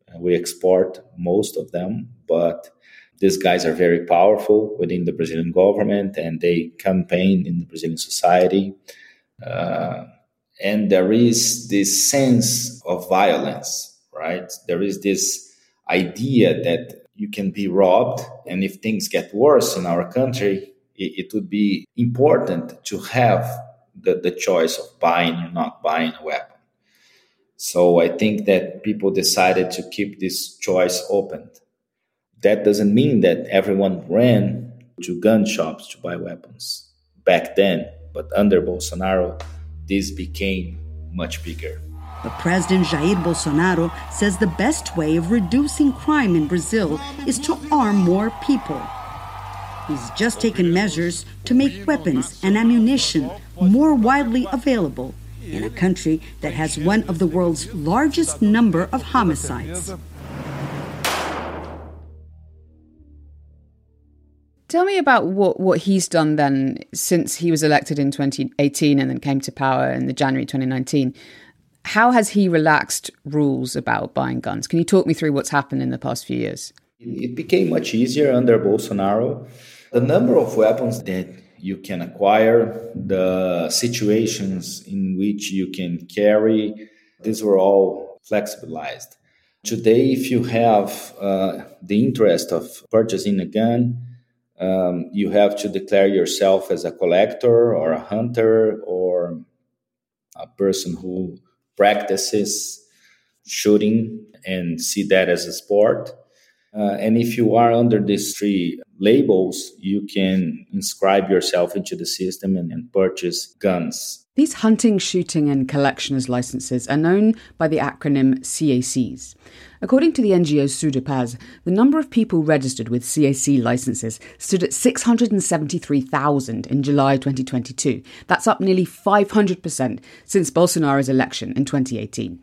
Uh, 0.07 0.19
we 0.19 0.35
export 0.35 0.99
most 1.17 1.57
of 1.57 1.71
them, 1.71 2.09
but 2.27 2.69
these 3.19 3.37
guys 3.37 3.65
are 3.65 3.73
very 3.73 4.05
powerful 4.05 4.77
within 4.77 5.05
the 5.05 5.11
Brazilian 5.11 5.51
government 5.51 6.17
and 6.17 6.39
they 6.39 6.71
campaign 6.77 7.45
in 7.47 7.57
the 7.57 7.65
Brazilian 7.65 7.97
society. 7.97 8.75
Uh, 9.43 10.03
and 10.63 10.91
there 10.91 11.11
is 11.11 11.67
this 11.69 12.09
sense 12.09 12.79
of 12.85 13.09
violence, 13.09 13.99
right? 14.13 14.51
There 14.67 14.83
is 14.83 15.01
this 15.01 15.51
idea 15.89 16.61
that 16.61 17.06
you 17.17 17.29
can 17.29 17.51
be 17.51 17.67
robbed. 17.67 18.21
And 18.45 18.63
if 18.63 18.75
things 18.75 19.07
get 19.07 19.33
worse 19.33 19.75
in 19.75 19.85
our 19.85 20.09
country, 20.11 20.71
it, 20.95 21.25
it 21.25 21.33
would 21.33 21.49
be 21.49 21.85
important 21.97 22.83
to 22.85 22.99
have 22.99 23.45
the, 23.99 24.15
the 24.15 24.31
choice 24.31 24.77
of 24.77 24.99
buying 24.99 25.35
or 25.35 25.51
not 25.51 25.81
buying 25.81 26.13
a 26.19 26.23
weapon. 26.23 26.55
So 27.57 27.99
I 27.99 28.09
think 28.09 28.45
that 28.45 28.83
people 28.83 29.09
decided 29.09 29.71
to 29.71 29.89
keep 29.89 30.19
this 30.19 30.55
choice 30.57 31.03
open. 31.09 31.49
That 32.41 32.63
doesn't 32.63 32.93
mean 32.93 33.21
that 33.21 33.47
everyone 33.47 34.07
ran 34.07 34.71
to 35.01 35.19
gun 35.19 35.45
shops 35.45 35.87
to 35.89 35.97
buy 35.97 36.15
weapons 36.15 36.87
back 37.25 37.55
then, 37.55 37.89
but 38.13 38.29
under 38.35 38.61
Bolsonaro, 38.61 39.41
this 39.87 40.11
became 40.11 40.79
much 41.11 41.43
bigger. 41.43 41.81
But 42.23 42.37
President 42.39 42.85
Jair 42.87 43.15
Bolsonaro 43.23 43.91
says 44.11 44.37
the 44.37 44.47
best 44.47 44.97
way 44.97 45.17
of 45.17 45.31
reducing 45.31 45.93
crime 45.93 46.35
in 46.35 46.47
Brazil 46.47 46.99
is 47.25 47.39
to 47.39 47.57
arm 47.71 47.97
more 47.97 48.31
people. 48.43 48.81
He's 49.87 50.09
just 50.11 50.41
taken 50.41 50.73
measures 50.73 51.25
to 51.45 51.53
make 51.53 51.87
weapons 51.87 52.39
and 52.43 52.57
ammunition 52.57 53.31
more 53.61 53.93
widely 53.93 54.45
available 54.51 55.13
in 55.43 55.63
a 55.63 55.69
country 55.69 56.21
that 56.41 56.53
has 56.53 56.77
one 56.77 57.03
of 57.03 57.19
the 57.19 57.27
world's 57.27 57.73
largest 57.73 58.41
number 58.41 58.89
of 58.91 59.01
homicides. 59.01 59.93
Tell 64.67 64.83
me 64.83 64.97
about 64.97 65.27
what, 65.27 65.61
what 65.61 65.79
he's 65.79 66.09
done 66.09 66.35
then 66.35 66.79
since 66.93 67.35
he 67.35 67.51
was 67.51 67.63
elected 67.63 67.97
in 67.97 68.11
2018 68.11 68.99
and 68.99 69.09
then 69.09 69.19
came 69.21 69.39
to 69.39 69.51
power 69.51 69.89
in 69.89 70.07
the 70.07 70.13
January 70.13 70.45
2019. 70.45 71.15
How 71.87 72.11
has 72.11 72.27
he 72.27 72.49
relaxed 72.49 73.11
rules 73.23 73.73
about 73.77 74.13
buying 74.13 74.41
guns? 74.41 74.67
Can 74.67 74.77
you 74.77 74.83
talk 74.83 75.07
me 75.07 75.13
through 75.13 75.31
what's 75.31 75.51
happened 75.51 75.81
in 75.81 75.89
the 75.89 75.97
past 75.97 76.25
few 76.25 76.37
years? 76.37 76.73
It 76.99 77.33
became 77.33 77.69
much 77.69 77.93
easier 77.93 78.33
under 78.33 78.59
Bolsonaro. 78.59 79.47
The 79.93 80.01
number 80.01 80.37
of 80.37 80.57
weapons 80.57 81.01
that 81.03 81.29
you 81.57 81.77
can 81.77 82.01
acquire, 82.01 82.91
the 82.93 83.69
situations 83.69 84.83
in 84.85 85.15
which 85.17 85.49
you 85.51 85.71
can 85.71 86.05
carry, 86.13 86.89
these 87.21 87.41
were 87.41 87.57
all 87.57 88.19
flexibilized. 88.29 89.15
Today, 89.63 90.11
if 90.11 90.29
you 90.29 90.43
have 90.43 91.15
uh, 91.21 91.59
the 91.81 92.03
interest 92.03 92.51
of 92.51 92.67
purchasing 92.91 93.39
a 93.39 93.45
gun, 93.45 94.05
um, 94.59 95.09
you 95.13 95.29
have 95.29 95.55
to 95.61 95.69
declare 95.69 96.07
yourself 96.07 96.69
as 96.69 96.83
a 96.83 96.91
collector 96.91 97.73
or 97.73 97.93
a 97.93 98.01
hunter 98.01 98.81
or 98.85 99.39
a 100.35 100.47
person 100.47 100.97
who 100.97 101.37
practices 101.77 102.83
shooting 103.45 104.25
and 104.45 104.81
see 104.81 105.03
that 105.03 105.29
as 105.29 105.45
a 105.45 105.53
sport. 105.53 106.11
Uh, 106.77 106.97
and 106.99 107.17
if 107.17 107.37
you 107.37 107.55
are 107.55 107.71
under 107.71 107.99
these 107.99 108.37
three 108.37 108.79
labels, 108.99 109.71
you 109.79 110.05
can 110.13 110.65
inscribe 110.73 111.29
yourself 111.29 111.75
into 111.75 111.95
the 111.95 112.05
system 112.05 112.57
and, 112.57 112.71
and 112.71 112.91
purchase 112.91 113.55
guns. 113.59 114.26
These 114.37 114.53
hunting, 114.53 114.99
shooting, 114.99 115.49
and 115.49 115.67
collectioners 115.67 116.29
licenses 116.29 116.87
are 116.89 116.95
known 116.95 117.33
by 117.57 117.67
the 117.67 117.79
acronym 117.79 118.41
CACs. 118.41 119.33
According 119.81 120.13
to 120.13 120.21
the 120.21 120.29
NGO 120.29 120.69
Sou 120.69 120.91
da 120.91 121.01
Paz, 121.01 121.39
the 121.63 121.71
number 121.71 121.97
of 121.97 122.11
people 122.11 122.43
registered 122.43 122.87
with 122.87 123.01
CAC 123.01 123.59
licenses 123.59 124.19
stood 124.37 124.61
at 124.61 124.75
673,000 124.75 126.67
in 126.67 126.83
July 126.83 127.17
2022. 127.17 128.03
That's 128.27 128.45
up 128.45 128.61
nearly 128.61 128.85
500% 128.85 129.99
since 130.23 130.51
Bolsonaro's 130.51 131.09
election 131.09 131.51
in 131.53 131.65
2018. 131.65 132.37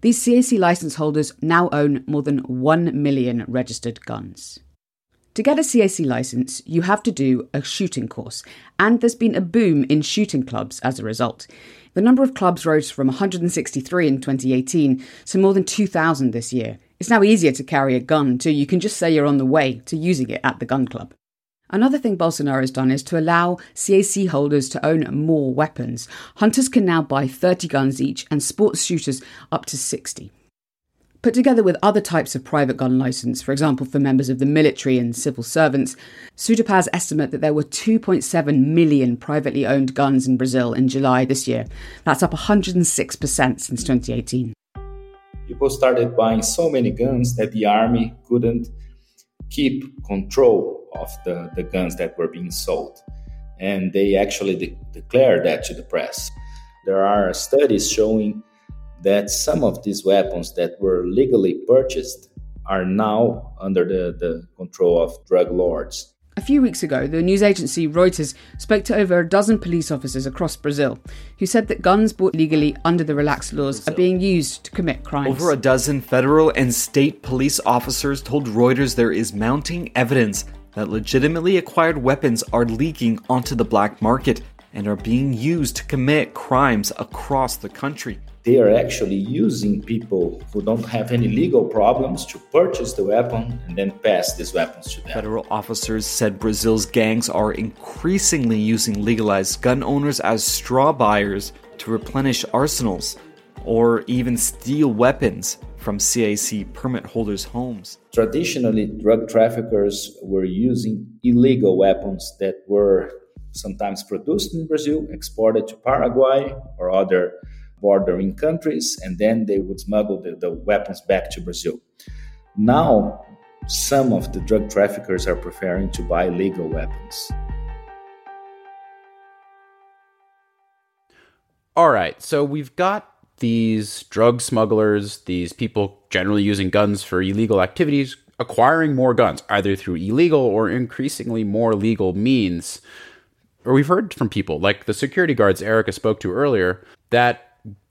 These 0.00 0.24
CAC 0.24 0.58
license 0.58 0.96
holders 0.96 1.32
now 1.40 1.68
own 1.70 2.02
more 2.08 2.22
than 2.22 2.38
1 2.38 3.00
million 3.00 3.44
registered 3.46 4.04
guns. 4.06 4.58
To 5.36 5.42
get 5.42 5.58
a 5.58 5.62
CAC 5.62 6.06
license, 6.06 6.62
you 6.64 6.80
have 6.80 7.02
to 7.02 7.12
do 7.12 7.46
a 7.52 7.62
shooting 7.62 8.08
course, 8.08 8.42
and 8.78 9.02
there's 9.02 9.14
been 9.14 9.34
a 9.34 9.42
boom 9.42 9.84
in 9.90 10.00
shooting 10.00 10.42
clubs 10.42 10.80
as 10.80 10.98
a 10.98 11.04
result. 11.04 11.46
The 11.92 12.00
number 12.00 12.22
of 12.22 12.32
clubs 12.32 12.64
rose 12.64 12.90
from 12.90 13.08
163 13.08 14.08
in 14.08 14.22
2018 14.22 15.04
to 15.26 15.38
more 15.38 15.52
than 15.52 15.64
2,000 15.64 16.30
this 16.30 16.54
year. 16.54 16.78
It's 16.98 17.10
now 17.10 17.22
easier 17.22 17.52
to 17.52 17.62
carry 17.62 17.94
a 17.94 18.00
gun, 18.00 18.38
too. 18.38 18.50
You 18.50 18.64
can 18.64 18.80
just 18.80 18.96
say 18.96 19.10
you're 19.10 19.26
on 19.26 19.36
the 19.36 19.44
way 19.44 19.82
to 19.84 19.94
using 19.94 20.30
it 20.30 20.40
at 20.42 20.58
the 20.58 20.64
gun 20.64 20.88
club. 20.88 21.12
Another 21.68 21.98
thing 21.98 22.16
Bolsonaro 22.16 22.62
has 22.62 22.70
done 22.70 22.90
is 22.90 23.02
to 23.02 23.18
allow 23.18 23.58
CAC 23.74 24.28
holders 24.28 24.70
to 24.70 24.86
own 24.86 25.04
more 25.14 25.52
weapons. 25.52 26.08
Hunters 26.36 26.70
can 26.70 26.86
now 26.86 27.02
buy 27.02 27.28
30 27.28 27.68
guns 27.68 28.00
each 28.00 28.24
and 28.30 28.42
sports 28.42 28.82
shooters 28.82 29.20
up 29.52 29.66
to 29.66 29.76
60. 29.76 30.32
Put 31.26 31.34
together 31.34 31.64
with 31.64 31.76
other 31.82 32.00
types 32.00 32.36
of 32.36 32.44
private 32.44 32.76
gun 32.76 33.00
license, 33.00 33.42
for 33.42 33.50
example, 33.50 33.84
for 33.84 33.98
members 33.98 34.28
of 34.28 34.38
the 34.38 34.46
military 34.46 34.96
and 34.96 35.12
civil 35.12 35.42
servants, 35.42 35.96
Sou 36.36 36.54
da 36.54 36.62
Paz 36.62 36.88
estimate 36.92 37.32
that 37.32 37.40
there 37.40 37.52
were 37.52 37.64
2.7 37.64 38.64
million 38.64 39.16
privately 39.16 39.66
owned 39.66 39.92
guns 39.92 40.28
in 40.28 40.36
Brazil 40.36 40.72
in 40.72 40.86
July 40.86 41.24
this 41.24 41.48
year. 41.48 41.64
That's 42.04 42.22
up 42.22 42.30
106% 42.30 43.60
since 43.60 43.82
2018. 43.82 44.52
People 45.48 45.68
started 45.68 46.16
buying 46.16 46.42
so 46.42 46.70
many 46.70 46.92
guns 46.92 47.34
that 47.34 47.50
the 47.50 47.66
army 47.66 48.14
couldn't 48.28 48.68
keep 49.50 49.82
control 50.04 50.88
of 50.94 51.10
the, 51.24 51.50
the 51.56 51.64
guns 51.64 51.96
that 51.96 52.16
were 52.16 52.28
being 52.28 52.52
sold. 52.52 53.00
And 53.58 53.92
they 53.92 54.14
actually 54.14 54.54
de- 54.54 54.78
declared 54.92 55.44
that 55.44 55.64
to 55.64 55.74
the 55.74 55.82
press. 55.82 56.30
There 56.84 57.04
are 57.04 57.34
studies 57.34 57.90
showing 57.90 58.44
that 59.02 59.30
some 59.30 59.62
of 59.62 59.82
these 59.84 60.04
weapons 60.04 60.54
that 60.54 60.72
were 60.80 61.06
legally 61.06 61.60
purchased 61.66 62.30
are 62.66 62.84
now 62.84 63.52
under 63.60 63.84
the, 63.84 64.16
the 64.18 64.46
control 64.56 65.00
of 65.00 65.12
drug 65.26 65.50
lords. 65.50 66.12
A 66.38 66.42
few 66.42 66.60
weeks 66.60 66.82
ago, 66.82 67.06
the 67.06 67.22
news 67.22 67.42
agency 67.42 67.88
Reuters 67.88 68.34
spoke 68.58 68.84
to 68.84 68.94
over 68.94 69.20
a 69.20 69.26
dozen 69.26 69.58
police 69.58 69.90
officers 69.90 70.26
across 70.26 70.54
Brazil 70.54 70.98
who 71.38 71.46
said 71.46 71.68
that 71.68 71.80
guns 71.80 72.12
bought 72.12 72.34
legally 72.34 72.76
under 72.84 73.02
the 73.02 73.14
relaxed 73.14 73.54
laws 73.54 73.88
are 73.88 73.94
being 73.94 74.20
used 74.20 74.64
to 74.64 74.70
commit 74.70 75.02
crimes. 75.02 75.28
Over 75.28 75.52
a 75.52 75.56
dozen 75.56 76.02
federal 76.02 76.50
and 76.50 76.74
state 76.74 77.22
police 77.22 77.58
officers 77.64 78.20
told 78.20 78.48
Reuters 78.48 78.94
there 78.94 79.12
is 79.12 79.32
mounting 79.32 79.90
evidence 79.96 80.44
that 80.74 80.90
legitimately 80.90 81.56
acquired 81.56 81.96
weapons 81.96 82.44
are 82.52 82.66
leaking 82.66 83.18
onto 83.30 83.54
the 83.54 83.64
black 83.64 84.02
market 84.02 84.42
and 84.74 84.86
are 84.86 84.96
being 84.96 85.32
used 85.32 85.76
to 85.76 85.84
commit 85.86 86.34
crimes 86.34 86.92
across 86.98 87.56
the 87.56 87.70
country 87.70 88.18
they 88.46 88.60
are 88.60 88.72
actually 88.72 89.16
using 89.16 89.82
people 89.82 90.40
who 90.52 90.62
don't 90.62 90.84
have 90.84 91.10
any 91.10 91.26
legal 91.26 91.64
problems 91.64 92.24
to 92.24 92.38
purchase 92.38 92.92
the 92.92 93.02
weapon 93.02 93.58
and 93.66 93.76
then 93.76 93.90
pass 93.90 94.36
these 94.36 94.54
weapons 94.54 94.94
to 94.94 95.00
them. 95.00 95.12
Federal 95.12 95.44
officers 95.50 96.06
said 96.06 96.38
Brazil's 96.38 96.86
gangs 96.86 97.28
are 97.28 97.52
increasingly 97.52 98.56
using 98.56 99.04
legalized 99.04 99.60
gun 99.62 99.82
owners 99.82 100.20
as 100.20 100.44
straw 100.44 100.92
buyers 100.92 101.52
to 101.78 101.90
replenish 101.90 102.44
arsenals 102.54 103.18
or 103.64 104.04
even 104.06 104.36
steal 104.36 104.92
weapons 104.92 105.58
from 105.76 105.98
CAC 105.98 106.72
permit 106.72 107.04
holders' 107.04 107.42
homes. 107.42 107.98
Traditionally, 108.14 108.86
drug 108.86 109.28
traffickers 109.28 110.16
were 110.22 110.44
using 110.44 111.04
illegal 111.24 111.76
weapons 111.76 112.36
that 112.38 112.54
were 112.68 113.10
sometimes 113.50 114.04
produced 114.04 114.54
in 114.54 114.68
Brazil, 114.68 115.04
exported 115.10 115.66
to 115.66 115.76
Paraguay 115.76 116.54
or 116.78 116.92
other 116.92 117.32
bordering 117.86 118.34
countries, 118.34 118.98
and 119.04 119.16
then 119.16 119.46
they 119.46 119.60
would 119.60 119.78
smuggle 119.78 120.20
the, 120.20 120.34
the 120.34 120.50
weapons 120.50 121.00
back 121.02 121.30
to 121.30 121.40
Brazil. 121.40 121.78
Now, 122.56 123.24
some 123.68 124.12
of 124.12 124.32
the 124.32 124.40
drug 124.40 124.68
traffickers 124.68 125.28
are 125.28 125.36
preferring 125.36 125.92
to 125.92 126.02
buy 126.02 126.28
legal 126.28 126.66
weapons. 126.66 127.30
All 131.76 131.90
right, 131.90 132.20
so 132.20 132.42
we've 132.42 132.74
got 132.74 133.08
these 133.38 134.02
drug 134.04 134.40
smugglers, 134.40 135.18
these 135.18 135.52
people 135.52 136.02
generally 136.10 136.42
using 136.42 136.70
guns 136.70 137.04
for 137.04 137.22
illegal 137.22 137.62
activities, 137.62 138.16
acquiring 138.40 138.96
more 138.96 139.14
guns, 139.14 139.44
either 139.48 139.76
through 139.76 139.94
illegal 139.94 140.40
or 140.40 140.68
increasingly 140.68 141.44
more 141.44 141.74
legal 141.74 142.14
means. 142.14 142.80
Or 143.64 143.72
we've 143.74 143.86
heard 143.86 144.12
from 144.12 144.28
people 144.28 144.58
like 144.58 144.86
the 144.86 144.94
security 144.94 145.34
guards 145.34 145.62
Erika 145.62 145.92
spoke 145.92 146.18
to 146.20 146.32
earlier 146.32 146.84
that 147.10 147.45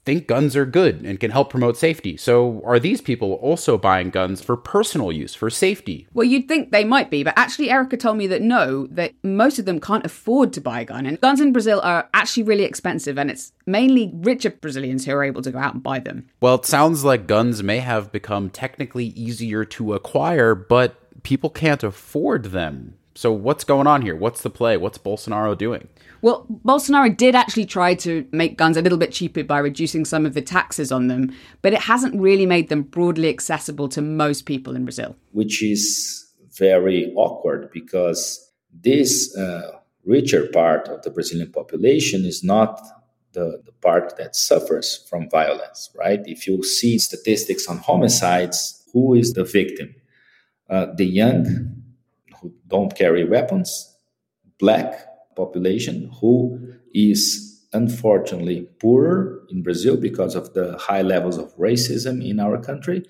think 0.05 0.27
guns 0.27 0.55
are 0.55 0.65
good 0.65 1.01
and 1.01 1.19
can 1.19 1.31
help 1.31 1.49
promote 1.49 1.75
safety. 1.75 2.15
So, 2.15 2.61
are 2.63 2.79
these 2.79 3.01
people 3.01 3.33
also 3.33 3.77
buying 3.77 4.11
guns 4.11 4.41
for 4.41 4.55
personal 4.55 5.11
use, 5.11 5.33
for 5.33 5.49
safety? 5.49 6.07
Well, 6.13 6.25
you'd 6.25 6.47
think 6.47 6.71
they 6.71 6.83
might 6.83 7.09
be, 7.09 7.23
but 7.23 7.33
actually, 7.35 7.69
Erika 7.69 7.97
told 7.97 8.17
me 8.17 8.27
that 8.27 8.41
no, 8.41 8.87
that 8.87 9.13
most 9.23 9.59
of 9.59 9.65
them 9.65 9.81
can't 9.81 10.05
afford 10.05 10.53
to 10.53 10.61
buy 10.61 10.81
a 10.81 10.85
gun. 10.85 11.05
And 11.05 11.19
guns 11.19 11.41
in 11.41 11.51
Brazil 11.51 11.81
are 11.83 12.07
actually 12.13 12.43
really 12.43 12.63
expensive, 12.63 13.17
and 13.17 13.31
it's 13.31 13.51
mainly 13.65 14.11
richer 14.13 14.51
Brazilians 14.51 15.05
who 15.05 15.11
are 15.13 15.23
able 15.23 15.41
to 15.41 15.51
go 15.51 15.59
out 15.59 15.73
and 15.73 15.83
buy 15.83 15.99
them. 15.99 16.27
Well, 16.39 16.55
it 16.55 16.65
sounds 16.65 17.03
like 17.03 17.27
guns 17.27 17.63
may 17.63 17.79
have 17.79 18.11
become 18.11 18.49
technically 18.49 19.07
easier 19.07 19.65
to 19.65 19.93
acquire, 19.93 20.53
but 20.53 21.23
people 21.23 21.49
can't 21.49 21.83
afford 21.83 22.45
them. 22.45 22.95
So, 23.17 23.31
what's 23.31 23.63
going 23.63 23.87
on 23.87 24.01
here? 24.01 24.13
What's 24.13 24.41
the 24.41 24.49
play? 24.49 24.75
What's 24.75 24.97
Bolsonaro 24.97 25.57
doing? 25.57 25.87
Well, 26.21 26.45
Bolsonaro 26.65 27.15
did 27.15 27.33
actually 27.33 27.65
try 27.65 27.95
to 27.95 28.27
make 28.33 28.57
guns 28.57 28.75
a 28.75 28.81
little 28.81 28.97
bit 28.97 29.13
cheaper 29.13 29.41
by 29.41 29.59
reducing 29.59 30.03
some 30.03 30.25
of 30.25 30.33
the 30.33 30.41
taxes 30.41 30.91
on 30.91 31.07
them, 31.07 31.33
but 31.61 31.71
it 31.71 31.79
hasn't 31.79 32.19
really 32.19 32.45
made 32.45 32.67
them 32.67 32.81
broadly 32.81 33.29
accessible 33.29 33.87
to 33.89 34.01
most 34.01 34.45
people 34.45 34.75
in 34.75 34.83
Brazil. 34.83 35.15
Which 35.31 35.63
is 35.63 36.29
very 36.57 37.13
awkward 37.15 37.71
because 37.71 38.51
this 38.73 39.35
uh, 39.37 39.79
richer 40.03 40.47
part 40.51 40.89
of 40.89 41.01
the 41.03 41.09
Brazilian 41.09 41.53
population 41.53 42.25
is 42.25 42.43
not 42.43 42.81
the, 43.31 43.61
the 43.65 43.71
part 43.81 44.17
that 44.17 44.35
suffers 44.35 45.05
from 45.09 45.29
violence, 45.29 45.89
right? 45.97 46.19
If 46.25 46.47
you 46.47 46.63
see 46.63 46.99
statistics 46.99 47.67
on 47.67 47.77
homicides, 47.77 48.83
who 48.91 49.13
is 49.13 49.33
the 49.33 49.45
victim? 49.45 49.95
Uh, 50.69 50.87
the 50.95 51.05
young 51.05 51.84
who 52.41 52.53
don't 52.67 52.95
carry 52.95 53.23
weapons, 53.27 53.95
black 54.59 55.07
population 55.35 56.11
who 56.21 56.73
is 56.93 57.65
unfortunately 57.73 58.67
poorer 58.79 59.41
in 59.49 59.61
Brazil 59.61 59.97
because 59.97 60.33
of 60.35 60.53
the 60.53 60.77
high 60.77 61.01
levels 61.01 61.37
of 61.37 61.55
racism 61.57 62.25
in 62.27 62.39
our 62.39 62.57
country, 62.57 63.03